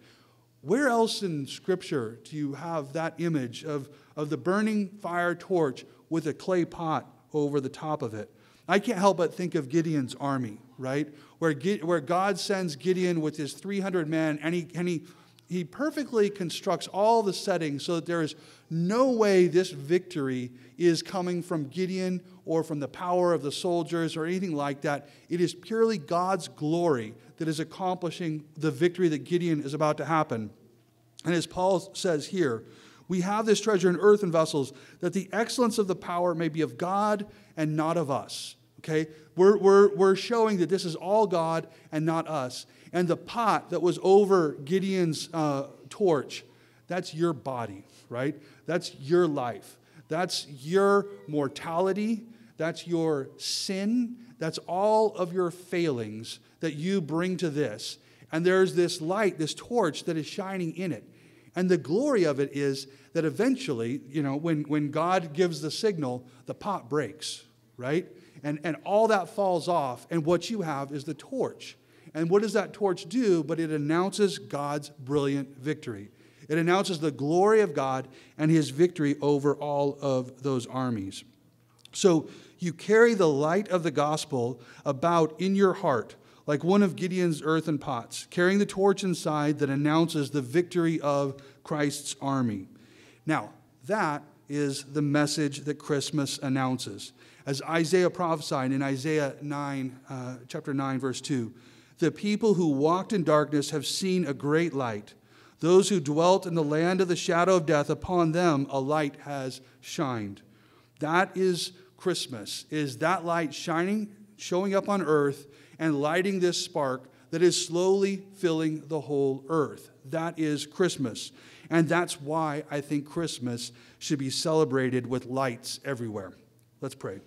Where 0.63 0.89
else 0.89 1.23
in 1.23 1.47
Scripture 1.47 2.19
do 2.25 2.37
you 2.37 2.55
have 2.55 2.93
that 2.95 3.15
image 3.19 3.65
of, 3.65 3.89
of 4.17 4.31
the 4.31 4.37
burning 4.37 4.89
fire 4.89 5.35
torch 5.35 5.85
with 6.11 6.27
a 6.27 6.35
clay 6.35 6.65
pot 6.65 7.11
over 7.33 7.61
the 7.61 7.69
top 7.69 8.03
of 8.03 8.15
it? 8.15 8.31
I 8.67 8.79
can't 8.79 8.99
help 8.99 9.17
but 9.17 9.35
think 9.35 9.55
of 9.55 9.69
Gideon's 9.69 10.15
army, 10.17 10.59
right? 10.77 11.09
Where, 11.39 11.53
where 11.53 12.01
God 12.01 12.39
sends 12.39 12.77
Gideon 12.77 13.21
with 13.21 13.37
his 13.37 13.53
300 13.53 14.09
men, 14.09 14.39
and, 14.43 14.55
he, 14.55 14.69
and 14.75 14.89
he, 14.89 15.05
he 15.49 15.65
perfectly 15.65 16.31
constructs 16.31 16.89
all 16.89 17.23
the 17.23 17.33
settings 17.33 17.85
so 17.85 17.97
that 17.97 18.07
there 18.07 18.23
is 18.23 18.35
no 18.71 19.11
way 19.11 19.47
this 19.47 19.71
victory 19.71 20.51
is 20.77 21.03
coming 21.03 21.43
from 21.43 21.69
Gideon 21.69 22.23
or 22.45 22.63
from 22.63 22.81
the 22.81 22.89
power 22.89 23.33
of 23.33 23.43
the 23.43 23.53
soldiers 23.53 24.17
or 24.17 24.25
anything 24.27 24.55
like 24.55 24.83
that. 24.83 25.09
It 25.29 25.41
is 25.41 25.55
purely 25.55 25.97
God's 25.97 26.49
glory 26.49 27.15
that 27.39 27.49
is 27.49 27.61
accomplishing 27.61 28.45
the 28.57 28.71
victory 28.71 29.09
that 29.09 29.25
Gideon 29.25 29.63
is 29.63 29.75
about 29.75 29.97
to 29.99 30.05
happen. 30.05 30.51
And 31.25 31.35
as 31.35 31.47
Paul 31.47 31.95
says 31.95 32.27
here, 32.27 32.65
we 33.09 33.23
have 33.23 33.47
this 33.47 33.61
treasure 33.61 33.89
in 33.89 33.97
earthen 33.97 34.31
vessels 34.31 34.73
that 35.01 35.15
the 35.15 35.29
excellence 35.33 35.79
of 35.79 35.87
the 35.87 35.97
power 35.97 36.35
may 36.35 36.49
be 36.49 36.61
of 36.61 36.77
God 36.77 37.27
and 37.57 37.75
not 37.75 37.97
of 37.97 38.11
us. 38.11 38.57
Okay? 38.81 39.09
We're, 39.37 39.57
we're, 39.57 39.95
we're 39.95 40.17
showing 40.17 40.59
that 40.59 40.69
this 40.69 40.85
is 40.85 40.95
all 40.95 41.27
God 41.27 41.69
and 41.93 42.05
not 42.05 42.29
us. 42.29 42.67
And 42.93 43.07
the 43.07 43.17
pot 43.17 43.71
that 43.71 43.83
was 43.83 43.99
over 44.03 44.53
Gideon's 44.65 45.29
uh, 45.33 45.69
torch, 45.91 46.45
that's 46.87 47.15
your 47.15 47.33
body, 47.33 47.85
right? 48.09 48.35
That's 48.67 48.95
your 48.97 49.27
life. 49.27 49.77
That's 50.09 50.47
your 50.49 51.07
mortality. 51.27 52.25
That's 52.57 52.87
your 52.87 53.29
sin. 53.37 54.17
That's 54.39 54.59
all 54.67 55.15
of 55.15 55.33
your 55.33 55.51
failings 55.51 56.41
that 56.61 56.75
you 56.75 57.01
bring 57.01 57.37
to 57.39 57.51
this. 57.51 57.99
And 58.33 58.45
there's 58.45 58.75
this 58.75 59.01
light, 59.01 59.39
this 59.39 59.55
torch 59.55 60.05
that 60.05 60.17
is 60.17 60.27
shining 60.27 60.77
in 60.77 60.93
it. 60.93 61.05
And 61.57 61.69
the 61.69 61.79
glory 61.79 62.25
of 62.25 62.41
it 62.41 62.51
is 62.53 62.87
that 63.15 63.25
eventually, 63.25 64.01
you 64.09 64.23
know, 64.23 64.37
when, 64.37 64.63
when 64.65 64.91
God 64.91 65.33
gives 65.33 65.61
the 65.61 65.71
signal, 65.71 66.27
the 66.47 66.55
pot 66.55 66.89
breaks, 66.89 67.43
right? 67.77 68.07
And, 68.43 68.61
and 68.65 68.77
all 68.85 69.09
that 69.09 69.29
falls 69.29 69.69
off. 69.69 70.07
And 70.11 70.25
what 70.25 70.51
you 70.51 70.63
have 70.63 70.93
is 70.93 71.05
the 71.05 71.15
torch. 71.15 71.77
And 72.15 72.31
what 72.31 72.43
does 72.43 72.55
that 72.55 72.73
torch 72.73 73.09
do? 73.09 73.43
But 73.43 73.61
it 73.61 73.71
announces 73.71 74.39
God's 74.39 74.91
brilliant 74.91 75.59
victory. 75.59 76.11
It 76.49 76.59
announces 76.59 77.01
the 77.01 77.11
glory 77.11 77.61
of 77.61 77.75
God 77.75 78.09
and 78.39 78.51
his 78.51 78.71
victory 78.71 79.17
over 79.21 79.55
all 79.55 79.99
of 80.01 80.43
those 80.43 80.67
armies. 80.67 81.25
So 81.93 82.29
you 82.59 82.73
carry 82.73 83.15
the 83.15 83.29
light 83.29 83.69
of 83.69 83.83
the 83.83 83.91
gospel 83.91 84.61
about 84.85 85.41
in 85.41 85.55
your 85.55 85.75
heart, 85.75 86.17
like 86.47 86.65
one 86.65 86.83
of 86.83 86.97
Gideon's 86.97 87.43
earthen 87.43 87.79
pots, 87.79 88.27
carrying 88.31 88.59
the 88.59 88.67
torch 88.67 89.05
inside 89.05 89.59
that 89.59 89.71
announces 89.71 90.31
the 90.31 90.43
victory 90.43 91.01
of 91.01 91.41
Christ's 91.63 92.17
army. 92.21 92.69
Now, 93.27 93.51
that 93.87 94.23
is 94.49 94.85
the 94.85 95.03
message 95.03 95.61
that 95.61 95.79
Christmas 95.79 96.39
announces. 96.39 97.13
As 97.47 97.63
Isaiah 97.63 98.11
prophesied 98.11 98.73
in 98.73 98.83
Isaiah 98.83 99.35
9, 99.41 100.01
uh, 100.09 100.37
chapter 100.49 100.75
9, 100.75 100.99
verse 100.99 101.21
2, 101.21 101.53
the 101.99 102.11
people 102.11 102.55
who 102.55 102.69
walked 102.69 103.13
in 103.13 103.25
darkness 103.25 103.71
have 103.71 103.87
seen 103.87 104.27
a 104.27 104.35
great 104.35 104.73
light. 104.73 105.15
Those 105.61 105.89
who 105.89 105.99
dwelt 105.99 106.47
in 106.47 106.55
the 106.55 106.63
land 106.63 107.01
of 107.01 107.09
the 107.09 107.17
shadow 107.17 107.57
of 107.57 107.67
death, 107.67 107.91
upon 107.91 108.33
them 108.33 108.67
a 108.71 108.81
light 108.81 109.17
has 109.25 109.61
shined. 109.81 110.43
That 111.01 111.37
is 111.37 111.73
Christmas, 111.97 112.65
is 112.71 112.99
that 112.99 113.25
light 113.25 113.53
shining, 113.53 114.15
showing 114.37 114.75
up 114.75 114.89
on 114.89 115.03
earth, 115.03 115.47
and 115.79 116.01
lighting 116.01 116.41
this 116.41 116.63
spark 116.65 117.11
that 117.31 117.43
is 117.43 117.67
slowly 117.67 118.23
filling 118.37 118.87
the 118.89 119.01
whole 119.01 119.45
earth. 119.49 119.91
That 120.05 120.39
is 120.39 120.67
Christmas. 120.67 121.33
And 121.71 121.89
that's 121.89 122.21
why 122.21 122.65
I 122.71 122.81
think 122.81 123.07
Christmas 123.07 123.73
should 123.99 124.19
be 124.19 124.31
celebrated 124.31 125.07
with 125.07 125.27
lights 125.27 125.81
everywhere. 125.85 126.33
Let's 126.81 126.95
pray. 126.95 127.21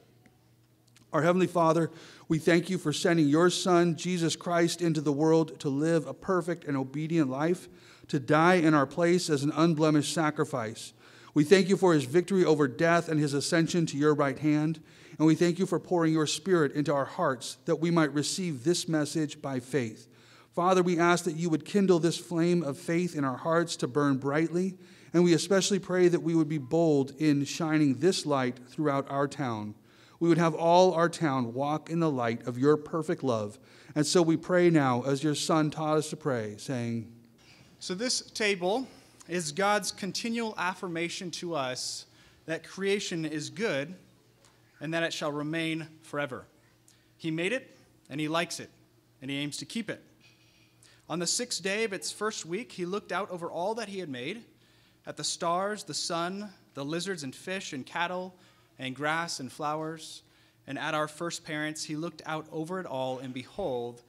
Our 1.14 1.22
Heavenly 1.22 1.48
Father, 1.48 1.92
we 2.30 2.40
thank 2.40 2.70
you 2.70 2.78
for 2.78 2.94
sending 2.94 3.28
your 3.28 3.50
Son, 3.50 3.98
Jesus 3.98 4.36
Christ, 4.36 4.82
into 4.82 5.02
the 5.02 5.12
world 5.12 5.60
to 5.60 5.70
live 5.70 6.08
a 6.08 6.14
perfect 6.14 6.64
and 6.64 6.78
obedient 6.78 7.30
life 7.30 7.68
to 8.08 8.20
die 8.20 8.56
in 8.56 8.74
our 8.74 8.86
place 8.86 9.30
as 9.30 9.44
an 9.44 9.52
unblemished 9.56 10.14
sacrifice. 10.14 10.94
We 11.34 11.44
thank 11.44 11.70
you 11.70 11.78
for 11.78 11.94
his 11.94 12.06
victory 12.06 12.44
over 12.44 12.68
death 12.68 13.10
and 13.10 13.20
his 13.20 13.34
ascension 13.34 13.86
to 13.88 13.98
your 13.98 14.14
right 14.14 14.40
hand. 14.40 14.82
And 15.18 15.28
we 15.28 15.36
thank 15.36 15.60
you 15.60 15.66
for 15.66 15.80
pouring 15.80 16.14
your 16.14 16.28
spirit 16.28 16.74
into 16.74 16.94
our 16.94 17.06
hearts 17.06 17.58
that 17.66 17.78
we 17.78 17.92
might 17.92 18.14
receive 18.14 18.64
this 18.64 18.88
message 18.88 19.42
by 19.42 19.60
faith. 19.60 20.08
Father, 20.54 20.84
we 20.84 21.00
ask 21.00 21.24
that 21.26 21.38
you 21.38 21.50
would 21.50 21.66
kindle 21.66 22.00
this 22.00 22.18
flame 22.18 22.62
of 22.64 22.78
faith 22.78 23.16
in 23.16 23.24
our 23.24 23.38
hearts 23.38 23.76
to 23.78 23.88
burn 23.88 24.18
brightly. 24.18 24.78
And 25.14 25.24
we 25.24 25.34
especially 25.34 25.80
pray 25.80 26.08
that 26.08 26.24
we 26.24 26.36
would 26.36 26.50
be 26.50 26.58
bold 26.58 27.14
in 27.18 27.46
shining 27.46 28.00
this 28.00 28.26
light 28.26 28.60
throughout 28.68 29.10
our 29.10 29.28
town. 29.28 29.76
We 30.20 30.30
would 30.30 30.38
have 30.38 30.54
all 30.54 30.94
our 30.94 31.10
town 31.10 31.54
walk 31.54 31.90
in 31.90 32.00
the 32.00 32.12
light 32.12 32.46
of 32.48 32.58
your 32.58 32.78
perfect 32.78 33.24
love. 33.24 33.60
And 33.96 34.06
so 34.06 34.22
we 34.22 34.38
pray 34.38 34.70
now, 34.70 35.02
as 35.02 35.24
your 35.24 35.36
Son 35.36 35.72
taught 35.72 35.98
us 35.98 36.10
to 36.12 36.16
pray, 36.18 36.56
saying, 36.58 37.12
so, 37.80 37.96
this 37.96 38.22
table 38.22 38.88
is 39.28 39.52
God's 39.52 39.92
continual 39.92 40.54
affirmation 40.56 41.32
to 41.32 41.56
us 41.56 42.06
that 42.46 42.64
creation 42.64 43.26
is 43.26 43.50
good 43.50 43.96
and 44.80 44.94
that 44.94 45.02
it 45.02 45.12
shall 45.12 45.32
remain 45.32 45.88
forever. 46.04 46.46
He 47.18 47.32
made 47.32 47.54
it 47.54 47.76
and 48.08 48.22
he 48.22 48.28
likes 48.28 48.60
it 48.60 48.70
and 49.20 49.32
he 49.32 49.38
aims 49.38 49.58
to 49.58 49.66
keep 49.66 49.90
it. 49.90 50.04
On 51.12 51.20
the 51.20 51.28
sixth 51.28 51.62
day 51.62 51.84
of 51.84 51.92
its 51.92 52.10
first 52.10 52.46
week, 52.46 52.72
he 52.72 52.86
looked 52.86 53.12
out 53.12 53.30
over 53.32 53.52
all 53.52 53.76
that 53.76 53.90
he 53.90 54.00
had 54.00 54.08
made 54.08 54.46
at 55.06 55.18
the 55.18 55.26
stars, 55.26 55.84
the 55.84 55.94
sun, 55.94 56.54
the 56.74 56.86
lizards 56.86 57.24
and 57.24 57.36
fish 57.36 57.74
and 57.74 57.86
cattle 57.86 58.34
and 58.80 58.96
grass 58.96 59.42
and 59.42 59.52
flowers. 59.52 60.24
And 60.66 60.80
at 60.80 60.94
our 60.94 61.10
first 61.10 61.44
parents, 61.44 61.84
he 61.84 61.98
looked 61.98 62.22
out 62.26 62.48
over 62.50 62.80
it 62.80 62.86
all, 62.86 63.20
and 63.20 63.34
behold, 63.34 64.02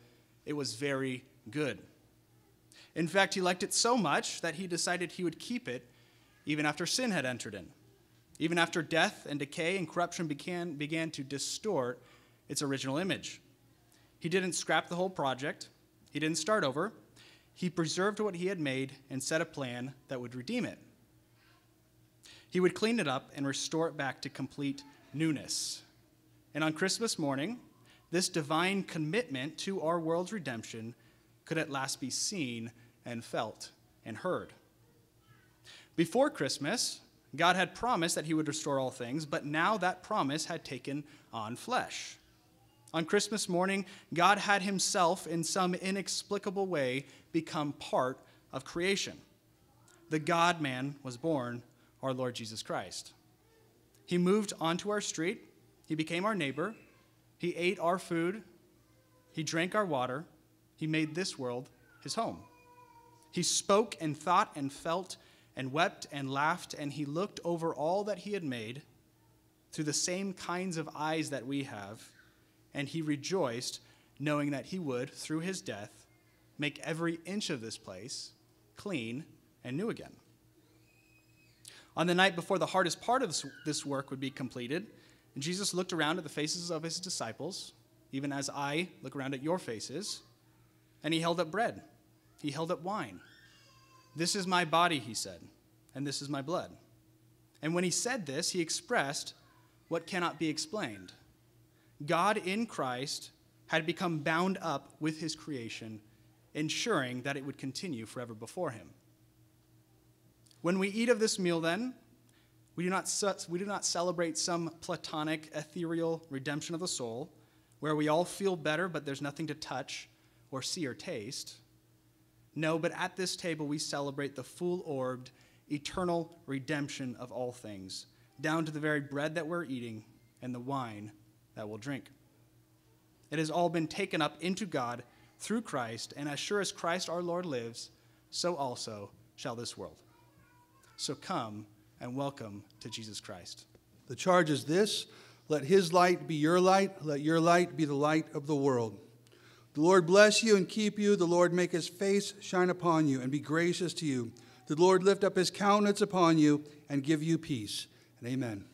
it 0.46 0.52
was 0.52 0.76
very 0.76 1.24
good. 1.50 1.80
In 2.94 3.08
fact, 3.08 3.34
he 3.34 3.40
liked 3.40 3.64
it 3.64 3.74
so 3.74 3.96
much 3.96 4.40
that 4.42 4.54
he 4.54 4.68
decided 4.68 5.10
he 5.10 5.24
would 5.24 5.40
keep 5.40 5.66
it 5.66 5.84
even 6.46 6.64
after 6.64 6.86
sin 6.86 7.10
had 7.10 7.26
entered 7.26 7.56
in, 7.56 7.66
even 8.38 8.58
after 8.58 8.80
death 8.80 9.26
and 9.28 9.40
decay 9.40 9.76
and 9.76 9.88
corruption 9.88 10.28
began, 10.28 10.76
began 10.76 11.10
to 11.10 11.24
distort 11.24 12.00
its 12.48 12.62
original 12.62 12.96
image. 12.96 13.40
He 14.20 14.28
didn't 14.28 14.52
scrap 14.52 14.88
the 14.88 14.94
whole 14.94 15.10
project, 15.10 15.68
he 16.12 16.20
didn't 16.20 16.38
start 16.38 16.62
over. 16.62 16.92
He 17.54 17.68
preserved 17.68 18.20
what 18.20 18.36
he 18.36 18.46
had 18.46 18.60
made 18.60 18.92
and 19.10 19.22
set 19.22 19.40
a 19.40 19.46
plan 19.46 19.94
that 20.08 20.20
would 20.20 20.34
redeem 20.34 20.64
it. 20.64 20.78
He 22.50 22.60
would 22.60 22.74
clean 22.74 23.00
it 23.00 23.08
up 23.08 23.30
and 23.34 23.46
restore 23.46 23.88
it 23.88 23.96
back 23.96 24.20
to 24.22 24.28
complete 24.28 24.82
newness. 25.14 25.82
And 26.54 26.62
on 26.62 26.74
Christmas 26.74 27.18
morning, 27.18 27.58
this 28.10 28.28
divine 28.28 28.82
commitment 28.82 29.56
to 29.58 29.80
our 29.80 29.98
world's 29.98 30.32
redemption 30.32 30.94
could 31.46 31.56
at 31.56 31.70
last 31.70 31.98
be 31.98 32.10
seen 32.10 32.70
and 33.06 33.24
felt 33.24 33.70
and 34.04 34.18
heard. 34.18 34.52
Before 35.96 36.28
Christmas, 36.28 37.00
God 37.34 37.56
had 37.56 37.74
promised 37.74 38.14
that 38.14 38.26
he 38.26 38.34
would 38.34 38.48
restore 38.48 38.78
all 38.78 38.90
things, 38.90 39.24
but 39.24 39.46
now 39.46 39.78
that 39.78 40.02
promise 40.02 40.44
had 40.44 40.64
taken 40.64 41.04
on 41.32 41.56
flesh. 41.56 42.18
On 42.94 43.04
Christmas 43.04 43.48
morning, 43.48 43.86
God 44.12 44.38
had 44.38 44.62
himself, 44.62 45.26
in 45.26 45.42
some 45.44 45.74
inexplicable 45.74 46.66
way, 46.66 47.06
become 47.32 47.72
part 47.72 48.18
of 48.52 48.64
creation. 48.64 49.18
The 50.10 50.18
God 50.18 50.60
man 50.60 50.96
was 51.02 51.16
born, 51.16 51.62
our 52.02 52.12
Lord 52.12 52.34
Jesus 52.34 52.62
Christ. 52.62 53.12
He 54.04 54.18
moved 54.18 54.52
onto 54.60 54.90
our 54.90 55.00
street, 55.00 55.40
he 55.86 55.94
became 55.94 56.26
our 56.26 56.34
neighbor, 56.34 56.74
he 57.38 57.56
ate 57.56 57.78
our 57.78 57.98
food, 57.98 58.42
he 59.32 59.42
drank 59.42 59.74
our 59.74 59.86
water, 59.86 60.24
he 60.76 60.86
made 60.86 61.14
this 61.14 61.38
world 61.38 61.70
his 62.02 62.14
home. 62.14 62.40
He 63.30 63.42
spoke 63.42 63.96
and 64.00 64.14
thought 64.14 64.52
and 64.54 64.70
felt 64.70 65.16
and 65.56 65.72
wept 65.72 66.06
and 66.12 66.30
laughed, 66.30 66.74
and 66.74 66.92
he 66.92 67.06
looked 67.06 67.40
over 67.42 67.74
all 67.74 68.04
that 68.04 68.18
he 68.18 68.34
had 68.34 68.44
made 68.44 68.82
through 69.70 69.84
the 69.84 69.92
same 69.94 70.34
kinds 70.34 70.76
of 70.76 70.90
eyes 70.94 71.30
that 71.30 71.46
we 71.46 71.62
have, 71.62 72.02
and 72.74 72.88
he 72.88 73.02
rejoiced, 73.02 73.80
knowing 74.18 74.50
that 74.50 74.66
he 74.66 74.78
would, 74.78 75.10
through 75.10 75.40
his 75.40 75.60
death, 75.60 76.06
make 76.58 76.78
every 76.80 77.18
inch 77.24 77.50
of 77.50 77.60
this 77.60 77.78
place 77.78 78.32
clean 78.76 79.24
and 79.64 79.76
new 79.76 79.90
again. 79.90 80.12
On 81.96 82.06
the 82.06 82.14
night 82.14 82.34
before 82.34 82.58
the 82.58 82.66
hardest 82.66 83.00
part 83.00 83.22
of 83.22 83.36
this 83.64 83.84
work 83.84 84.10
would 84.10 84.20
be 84.20 84.30
completed, 84.30 84.86
Jesus 85.38 85.74
looked 85.74 85.92
around 85.92 86.18
at 86.18 86.24
the 86.24 86.30
faces 86.30 86.70
of 86.70 86.82
his 86.82 87.00
disciples, 87.00 87.72
even 88.12 88.32
as 88.32 88.50
I 88.50 88.88
look 89.02 89.16
around 89.16 89.34
at 89.34 89.42
your 89.42 89.58
faces 89.58 90.22
And 91.04 91.12
he 91.12 91.20
held 91.20 91.40
up 91.40 91.50
bread. 91.50 91.82
He 92.40 92.50
held 92.50 92.70
up 92.70 92.82
wine. 92.82 93.20
This 94.14 94.36
is 94.36 94.46
my 94.46 94.64
body, 94.64 94.98
he 94.98 95.14
said, 95.14 95.40
and 95.94 96.06
this 96.06 96.22
is 96.22 96.28
my 96.28 96.42
blood. 96.42 96.70
And 97.60 97.74
when 97.74 97.84
he 97.84 97.90
said 97.90 98.26
this, 98.26 98.50
he 98.50 98.60
expressed 98.60 99.34
what 99.88 100.06
cannot 100.06 100.38
be 100.38 100.48
explained. 100.48 101.12
God 102.06 102.36
in 102.38 102.66
Christ 102.66 103.30
had 103.66 103.86
become 103.86 104.18
bound 104.18 104.58
up 104.60 104.90
with 105.00 105.20
his 105.20 105.34
creation, 105.34 106.00
ensuring 106.54 107.22
that 107.22 107.36
it 107.36 107.44
would 107.44 107.58
continue 107.58 108.06
forever 108.06 108.34
before 108.34 108.70
him. 108.70 108.90
When 110.60 110.78
we 110.78 110.88
eat 110.88 111.08
of 111.08 111.18
this 111.18 111.38
meal, 111.38 111.60
then, 111.60 111.94
we 112.76 112.84
do 112.84 112.90
not, 112.90 113.46
we 113.48 113.58
do 113.58 113.64
not 113.64 113.84
celebrate 113.84 114.38
some 114.38 114.70
platonic, 114.80 115.50
ethereal 115.54 116.22
redemption 116.30 116.74
of 116.74 116.80
the 116.80 116.88
soul, 116.88 117.32
where 117.80 117.96
we 117.96 118.08
all 118.08 118.24
feel 118.24 118.56
better, 118.56 118.88
but 118.88 119.04
there's 119.04 119.22
nothing 119.22 119.46
to 119.48 119.54
touch 119.54 120.08
or 120.50 120.62
see 120.62 120.86
or 120.86 120.94
taste. 120.94 121.56
No, 122.54 122.78
but 122.78 122.92
at 122.92 123.16
this 123.16 123.36
table 123.36 123.66
we 123.66 123.78
celebrate 123.78 124.36
the 124.36 124.44
full 124.44 124.82
orbed, 124.86 125.30
eternal 125.70 126.38
redemption 126.46 127.16
of 127.18 127.32
all 127.32 127.52
things, 127.52 128.06
down 128.40 128.64
to 128.66 128.72
the 128.72 128.80
very 128.80 129.00
bread 129.00 129.34
that 129.34 129.46
we're 129.46 129.64
eating 129.64 130.04
and 130.42 130.54
the 130.54 130.60
wine 130.60 131.10
that 131.54 131.68
we'll 131.68 131.78
drink. 131.78 132.04
It 133.30 133.38
has 133.38 133.50
all 133.50 133.68
been 133.68 133.86
taken 133.86 134.20
up 134.20 134.36
into 134.40 134.66
God 134.66 135.02
through 135.38 135.62
Christ, 135.62 136.14
and 136.16 136.28
as 136.28 136.38
sure 136.38 136.60
as 136.60 136.70
Christ 136.70 137.08
our 137.08 137.22
Lord 137.22 137.46
lives, 137.46 137.90
so 138.30 138.54
also 138.56 139.10
shall 139.36 139.56
this 139.56 139.76
world. 139.76 139.96
So 140.96 141.14
come 141.14 141.66
and 142.00 142.14
welcome 142.14 142.62
to 142.80 142.88
Jesus 142.88 143.20
Christ. 143.20 143.64
The 144.06 144.14
charge 144.14 144.50
is 144.50 144.64
this 144.64 145.06
let 145.48 145.64
his 145.64 145.92
light 145.92 146.28
be 146.28 146.34
your 146.34 146.60
light, 146.60 147.04
let 147.04 147.20
your 147.20 147.40
light 147.40 147.76
be 147.76 147.84
the 147.84 147.94
light 147.94 148.26
of 148.34 148.46
the 148.46 148.54
world. 148.54 148.98
The 149.74 149.80
Lord 149.80 150.06
bless 150.06 150.42
you 150.42 150.56
and 150.56 150.68
keep 150.68 150.98
you. 150.98 151.16
The 151.16 151.24
Lord 151.24 151.52
make 151.52 151.72
his 151.72 151.88
face 151.88 152.34
shine 152.40 152.70
upon 152.70 153.08
you 153.08 153.20
and 153.20 153.30
be 153.30 153.38
gracious 153.38 153.94
to 153.94 154.06
you. 154.06 154.32
The 154.66 154.76
Lord 154.76 155.02
lift 155.02 155.24
up 155.24 155.36
his 155.36 155.50
countenance 155.50 156.00
upon 156.00 156.38
you 156.38 156.64
and 156.88 157.02
give 157.02 157.22
you 157.22 157.38
peace. 157.38 157.86
And 158.20 158.28
amen. 158.28 158.64